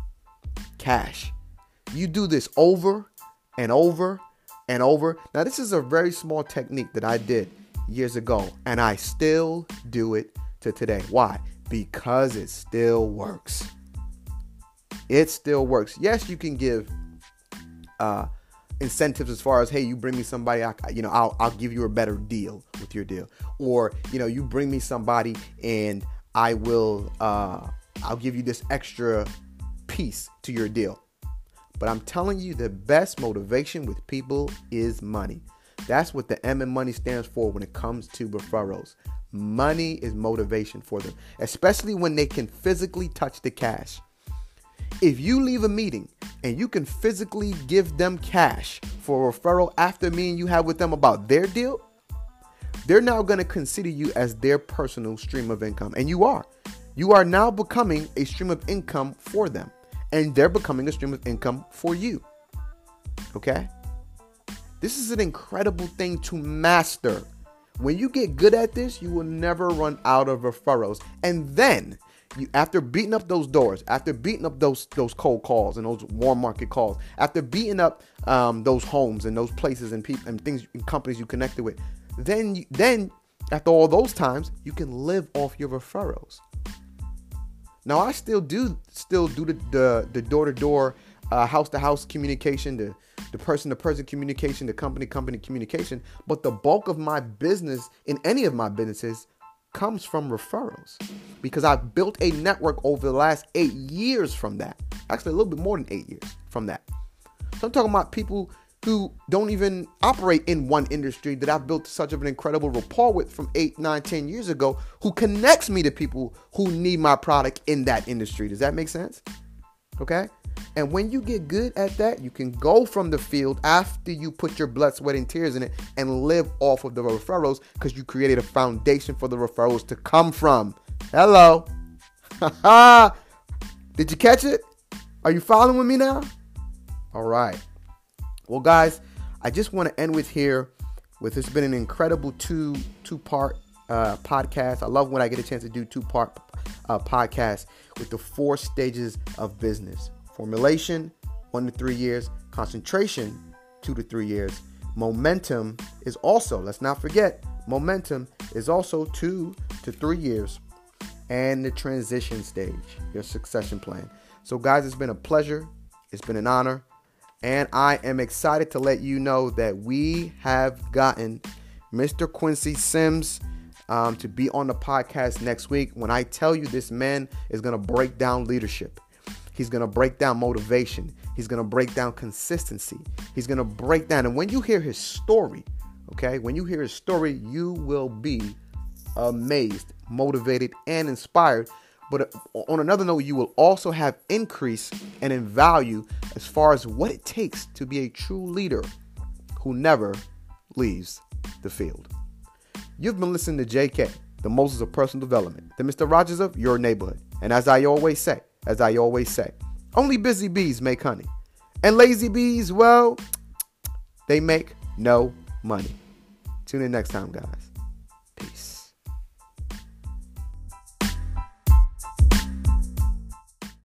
Cash. 0.77 1.34
You 1.93 2.08
do 2.08 2.27
this 2.27 2.47
over 2.56 3.12
and 3.58 3.73
over 3.73 4.21
and 4.69 4.82
over. 4.82 5.17
Now, 5.36 5.43
this 5.43 5.60
is 5.60 5.73
a 5.73 5.82
very 5.82 6.13
small 6.13 6.45
technique 6.45 6.93
that 6.93 7.03
I 7.03 7.17
did 7.17 7.51
years 7.89 8.15
ago, 8.15 8.49
and 8.65 8.79
I 8.79 8.95
still 8.95 9.67
do 9.89 10.15
it 10.15 10.38
to 10.62 10.71
today. 10.71 11.01
Why? 11.10 11.39
Because 11.69 12.38
it 12.38 12.49
still 12.49 13.10
works. 13.10 13.67
It 15.10 15.29
still 15.29 15.67
works. 15.67 15.97
Yes, 15.99 16.29
you 16.29 16.38
can 16.38 16.56
give 16.56 16.89
uh, 17.99 18.27
incentives 18.79 19.29
as 19.29 19.41
far 19.41 19.62
as 19.62 19.69
hey, 19.69 19.81
you 19.81 19.95
bring 19.95 20.15
me 20.15 20.23
somebody, 20.23 20.63
I, 20.63 20.73
you 20.91 21.01
know, 21.01 21.09
I'll 21.09 21.36
I'll 21.39 21.51
give 21.51 21.73
you 21.73 21.83
a 21.83 21.89
better 21.89 22.15
deal 22.15 22.63
with 22.79 22.93
your 22.93 23.03
deal, 23.03 23.29
or 23.59 23.93
you 24.12 24.19
know, 24.19 24.25
you 24.25 24.43
bring 24.43 24.69
me 24.69 24.79
somebody 24.79 25.36
and 25.63 26.05
I 26.36 26.55
will 26.55 27.12
uh, 27.19 27.67
I'll 28.03 28.17
give 28.17 28.36
you 28.36 28.43
this 28.43 28.63
extra 28.69 29.25
piece 29.88 30.29
to 30.43 30.51
your 30.51 30.67
deal. 30.67 31.01
But 31.79 31.89
I'm 31.89 32.01
telling 32.01 32.39
you, 32.39 32.53
the 32.53 32.69
best 32.69 33.19
motivation 33.19 33.86
with 33.86 34.05
people 34.07 34.49
is 34.71 35.01
money. 35.01 35.41
That's 35.88 36.13
what 36.13 36.27
the 36.27 36.43
M 36.45 36.62
and 36.62 36.71
money 36.71 36.91
stands 36.91 37.27
for 37.27 37.51
when 37.51 37.63
it 37.63 37.73
comes 37.73 38.07
to 38.09 38.29
referrals. 38.29 38.95
Money 39.31 39.93
is 39.95 40.13
motivation 40.13 40.79
for 40.81 41.01
them, 41.01 41.13
especially 41.39 41.95
when 41.95 42.15
they 42.15 42.25
can 42.25 42.47
physically 42.47 43.09
touch 43.09 43.41
the 43.41 43.51
cash. 43.51 43.99
If 45.03 45.19
you 45.19 45.43
leave 45.43 45.65
a 45.65 45.69
meeting 45.69 46.07
and 46.45 46.57
you 46.57 46.69
can 46.69 46.85
physically 46.85 47.53
give 47.67 47.97
them 47.97 48.17
cash 48.19 48.79
for 49.01 49.27
a 49.27 49.33
referral 49.33 49.73
after 49.77 50.09
me 50.09 50.29
and 50.29 50.39
you 50.39 50.47
have 50.47 50.63
with 50.63 50.77
them 50.77 50.93
about 50.93 51.27
their 51.27 51.45
deal, 51.45 51.81
they're 52.87 53.01
now 53.01 53.21
going 53.21 53.39
to 53.39 53.43
consider 53.43 53.89
you 53.89 54.13
as 54.15 54.33
their 54.35 54.57
personal 54.57 55.17
stream 55.17 55.51
of 55.51 55.61
income. 55.61 55.93
And 55.97 56.07
you 56.07 56.23
are. 56.23 56.45
You 56.95 57.11
are 57.11 57.25
now 57.25 57.51
becoming 57.51 58.07
a 58.15 58.23
stream 58.23 58.49
of 58.49 58.63
income 58.69 59.13
for 59.19 59.49
them. 59.49 59.69
And 60.13 60.33
they're 60.33 60.47
becoming 60.47 60.87
a 60.87 60.91
stream 60.93 61.11
of 61.11 61.27
income 61.27 61.65
for 61.69 61.95
you. 61.95 62.23
Okay? 63.35 63.67
This 64.79 64.97
is 64.97 65.11
an 65.11 65.19
incredible 65.19 65.87
thing 65.87 66.17
to 66.19 66.37
master. 66.37 67.23
When 67.79 67.97
you 67.97 68.07
get 68.07 68.37
good 68.37 68.53
at 68.53 68.71
this, 68.71 69.01
you 69.01 69.09
will 69.09 69.25
never 69.25 69.67
run 69.67 69.99
out 70.05 70.29
of 70.29 70.43
referrals. 70.43 71.01
And 71.23 71.53
then, 71.57 71.97
you, 72.38 72.48
after 72.54 72.82
beating 72.82 73.13
up 73.13 73.28
those 73.28 73.48
doors, 73.48 73.84
after 73.88 74.13
beating 74.13 74.46
up 74.46 74.60
those 74.60 74.88
those 74.96 75.13
cold 75.13 75.43
calls 75.43 75.78
and 75.78 75.86
those 75.86 76.04
warm 76.06 76.39
market 76.39 76.69
calls, 76.69 76.98
after 77.17 77.41
beating 77.41 77.80
up 77.80 78.04
um, 78.26 78.63
those 78.63 78.84
homes 78.84 79.26
and 79.26 79.36
those 79.36 79.52
places 79.52 79.91
and 79.91 80.04
people 80.04 80.28
and 80.28 80.43
things 80.43 80.67
and 80.74 80.86
companies 80.86 81.19
you 81.19 81.26
connected 81.26 81.63
with, 81.63 81.80
then 82.17 82.65
then 82.72 83.12
after 83.52 83.72
all 83.72 83.88
those 83.88 84.13
times, 84.13 84.52
you 84.63 84.72
can 84.72 84.91
live 84.91 85.28
off 85.34 85.56
your 85.58 85.69
referrals. 85.69 86.39
Now 87.86 88.00
I 88.00 88.12
still 88.12 88.41
do 88.41 88.78
still 88.89 89.28
do 89.28 89.46
the 89.46 89.54
the, 89.72 90.10
the 90.13 90.22
door-to-door, 90.22 90.96
uh, 91.32 91.46
house-to-house 91.46 92.06
communication, 92.06 92.78
the 92.78 92.96
the 93.32 93.38
person-to-person 93.38 94.06
communication, 94.06 94.67
the 94.67 94.74
company-company 94.74 95.39
communication, 95.39 96.02
but 96.28 96.43
the 96.43 96.52
bulk 96.52 96.88
of 96.88 97.00
my 97.00 97.19
business 97.19 97.89
in 98.06 98.19
any 98.24 98.46
of 98.46 98.54
my 98.54 98.69
businesses 98.69 99.28
comes 99.73 100.05
from 100.05 100.29
referrals 100.29 100.97
because 101.41 101.63
I've 101.63 101.93
built 101.93 102.17
a 102.21 102.31
network 102.31 102.79
over 102.83 103.07
the 103.07 103.13
last 103.13 103.45
eight 103.55 103.73
years 103.73 104.33
from 104.33 104.57
that. 104.59 104.79
Actually, 105.09 105.31
a 105.31 105.36
little 105.36 105.51
bit 105.51 105.59
more 105.59 105.77
than 105.77 105.88
eight 105.91 106.07
years 106.09 106.23
from 106.49 106.67
that. 106.67 106.81
So 107.59 107.67
I'm 107.67 107.71
talking 107.71 107.89
about 107.89 108.12
people 108.12 108.51
who 108.86 109.12
don't 109.29 109.49
even 109.49 109.88
operate 110.01 110.43
in 110.47 110.67
one 110.67 110.86
industry 110.91 111.36
that 111.36 111.49
I've 111.49 111.65
built 111.65 111.88
such 111.88 112.13
of 112.13 112.21
an 112.21 112.27
incredible 112.27 112.69
rapport 112.69 113.13
with 113.13 113.31
from 113.31 113.49
eight, 113.55 113.79
nine, 113.79 114.01
ten 114.01 114.27
years 114.27 114.49
ago, 114.49 114.77
who 115.01 115.12
connects 115.13 115.69
me 115.69 115.81
to 115.83 115.91
people 115.91 116.36
who 116.53 116.69
need 116.69 116.99
my 116.99 117.15
product 117.15 117.62
in 117.67 117.86
that 117.86 118.07
industry. 118.07 118.47
Does 118.49 118.59
that 118.59 118.73
make 118.73 118.89
sense? 118.89 119.21
Okay. 120.01 120.27
And 120.75 120.91
when 120.91 121.12
you 121.12 121.21
get 121.21 121.47
good 121.47 121.71
at 121.75 121.95
that, 121.97 122.21
you 122.21 122.31
can 122.31 122.51
go 122.51 122.86
from 122.86 123.09
the 123.09 123.17
field 123.17 123.59
after 123.63 124.12
you 124.12 124.31
put 124.31 124.57
your 124.57 124.67
blood, 124.67 124.95
sweat, 124.95 125.15
and 125.15 125.29
tears 125.29 125.55
in 125.55 125.63
it 125.63 125.71
and 125.97 126.23
live 126.23 126.49
off 126.59 126.83
of 126.83 126.95
the 126.95 127.03
referrals 127.03 127.59
because 127.73 127.95
you 127.95 128.03
created 128.03 128.39
a 128.39 128.43
foundation 128.43 129.13
for 129.13 129.27
the 129.27 129.38
referrals 129.38 129.88
to 129.88 129.95
come 129.95 130.31
from. 130.31 130.73
Hello. 131.12 131.65
Did 133.95 134.09
you 134.09 134.17
catch 134.17 134.43
it? 134.43 134.62
Are 135.23 135.31
you 135.31 135.39
following 135.39 135.88
me 135.88 135.97
now? 135.97 136.21
All 137.13 137.23
right. 137.23 137.59
Well, 138.47 138.59
guys, 138.59 138.99
I 139.41 139.51
just 139.51 139.73
want 139.73 139.89
to 139.89 139.99
end 139.99 140.15
with 140.15 140.29
here 140.29 140.71
with 141.21 141.38
it's 141.38 141.49
been 141.49 141.63
an 141.63 141.73
incredible 141.73 142.33
two 142.33 142.75
two 143.03 143.17
part 143.17 143.57
uh, 143.89 144.17
podcast. 144.17 144.81
I 144.81 144.88
love 144.88 145.12
when 145.12 145.21
I 145.21 145.27
get 145.27 145.39
a 145.39 145.43
chance 145.43 145.63
to 145.63 145.69
do 145.69 145.86
two 145.86 146.01
part 146.01 146.38
uh, 146.89 146.99
podcast 146.99 147.67
with 147.99 148.09
the 148.09 148.17
four 148.17 148.57
stages 148.57 149.17
of 149.38 149.59
business: 149.59 150.12
formulation, 150.36 151.12
one 151.52 151.65
to 151.65 151.72
three 151.72 151.96
years; 151.96 152.30
concentration, 152.52 153.54
two 153.82 153.93
to 153.93 154.04
three 154.04 154.28
years; 154.28 154.62
momentum 154.96 155.78
is 156.02 156.15
also. 156.17 156.60
Let's 156.60 156.82
not 156.82 157.02
forget, 157.02 157.43
momentum 157.67 158.28
is 158.54 158.69
also 158.69 159.06
two 159.06 159.56
to 159.84 159.91
three 159.91 160.17
years, 160.17 160.60
and 161.30 161.63
the 161.63 161.72
transition 161.72 162.43
stage, 162.43 162.74
your 163.13 163.24
succession 163.24 163.80
plan. 163.80 164.10
So, 164.43 164.58
guys, 164.58 164.86
it's 164.86 164.96
been 164.96 165.10
a 165.10 165.15
pleasure 165.15 165.67
It's 166.12 166.22
been 166.22 166.36
an 166.36 166.48
honor. 166.48 166.84
And 167.41 167.67
I 167.74 168.00
am 168.04 168.19
excited 168.19 168.72
to 168.72 168.80
let 168.80 169.02
you 169.02 169.19
know 169.19 169.50
that 169.52 169.78
we 169.78 170.32
have 170.39 170.91
gotten 170.91 171.41
Mr. 171.93 172.32
Quincy 172.32 172.74
Sims 172.74 173.41
um, 173.89 174.15
to 174.17 174.30
be 174.30 174.50
on 174.52 174.67
the 174.67 174.76
podcast 174.76 175.41
next 175.41 175.69
week. 175.69 175.91
When 175.93 176.10
I 176.10 176.24
tell 176.24 176.56
you 176.56 176.65
this 176.65 176.91
man 176.91 177.28
is 177.50 177.62
going 177.62 177.74
to 177.74 177.93
break 177.93 178.17
down 178.17 178.46
leadership, 178.46 179.00
he's 179.53 179.69
going 179.69 179.81
to 179.81 179.87
break 179.87 180.17
down 180.17 180.37
motivation, 180.37 181.13
he's 181.35 181.47
going 181.47 181.61
to 181.61 181.67
break 181.67 181.93
down 181.93 182.13
consistency, 182.13 182.99
he's 183.35 183.47
going 183.47 183.57
to 183.57 183.63
break 183.63 184.07
down. 184.07 184.25
And 184.25 184.35
when 184.35 184.49
you 184.49 184.61
hear 184.61 184.79
his 184.79 184.97
story, 184.97 185.63
okay, 186.13 186.39
when 186.39 186.55
you 186.55 186.65
hear 186.65 186.81
his 186.81 186.93
story, 186.93 187.33
you 187.33 187.73
will 187.73 188.09
be 188.09 188.55
amazed, 189.15 189.93
motivated, 190.09 190.73
and 190.87 191.07
inspired. 191.07 191.69
But 192.11 192.33
uh, 192.35 192.59
on 192.67 192.79
another 192.79 193.05
note, 193.05 193.19
you 193.19 193.35
will 193.35 193.53
also 193.55 193.91
have 193.91 194.17
increase 194.29 194.91
and 195.21 195.31
in 195.31 195.45
value 195.45 196.05
as 196.35 196.45
far 196.45 196.73
as 196.73 196.85
what 196.85 197.11
it 197.11 197.25
takes 197.25 197.65
to 197.67 197.85
be 197.85 197.99
a 197.99 198.09
true 198.09 198.45
leader 198.45 198.83
who 199.59 199.73
never 199.73 200.13
leaves 200.75 201.21
the 201.61 201.69
field. 201.69 202.07
You've 202.99 203.19
been 203.19 203.33
listening 203.33 203.65
to 203.65 203.77
JK, 203.77 204.11
the 204.41 204.49
Moses 204.49 204.81
of 204.81 204.91
Personal 204.91 205.25
Development, 205.25 205.71
the 205.77 205.83
Mr. 205.83 206.09
Rogers 206.09 206.39
of 206.39 206.57
your 206.57 206.77
neighborhood. 206.77 207.19
And 207.41 207.51
as 207.51 207.67
I 207.67 207.85
always 207.85 208.19
say, 208.19 208.41
as 208.65 208.82
I 208.82 208.97
always 208.97 209.30
say, 209.30 209.52
only 209.95 210.17
busy 210.17 210.47
bees 210.47 210.82
make 210.82 211.02
honey. 211.04 211.26
And 211.84 211.97
lazy 211.97 212.30
bees, 212.30 212.71
well, 212.71 213.17
they 214.28 214.39
make 214.39 214.76
no 214.97 215.34
money. 215.63 215.93
Tune 216.65 216.82
in 216.82 216.91
next 216.91 217.10
time, 217.10 217.32
guys. 217.32 217.72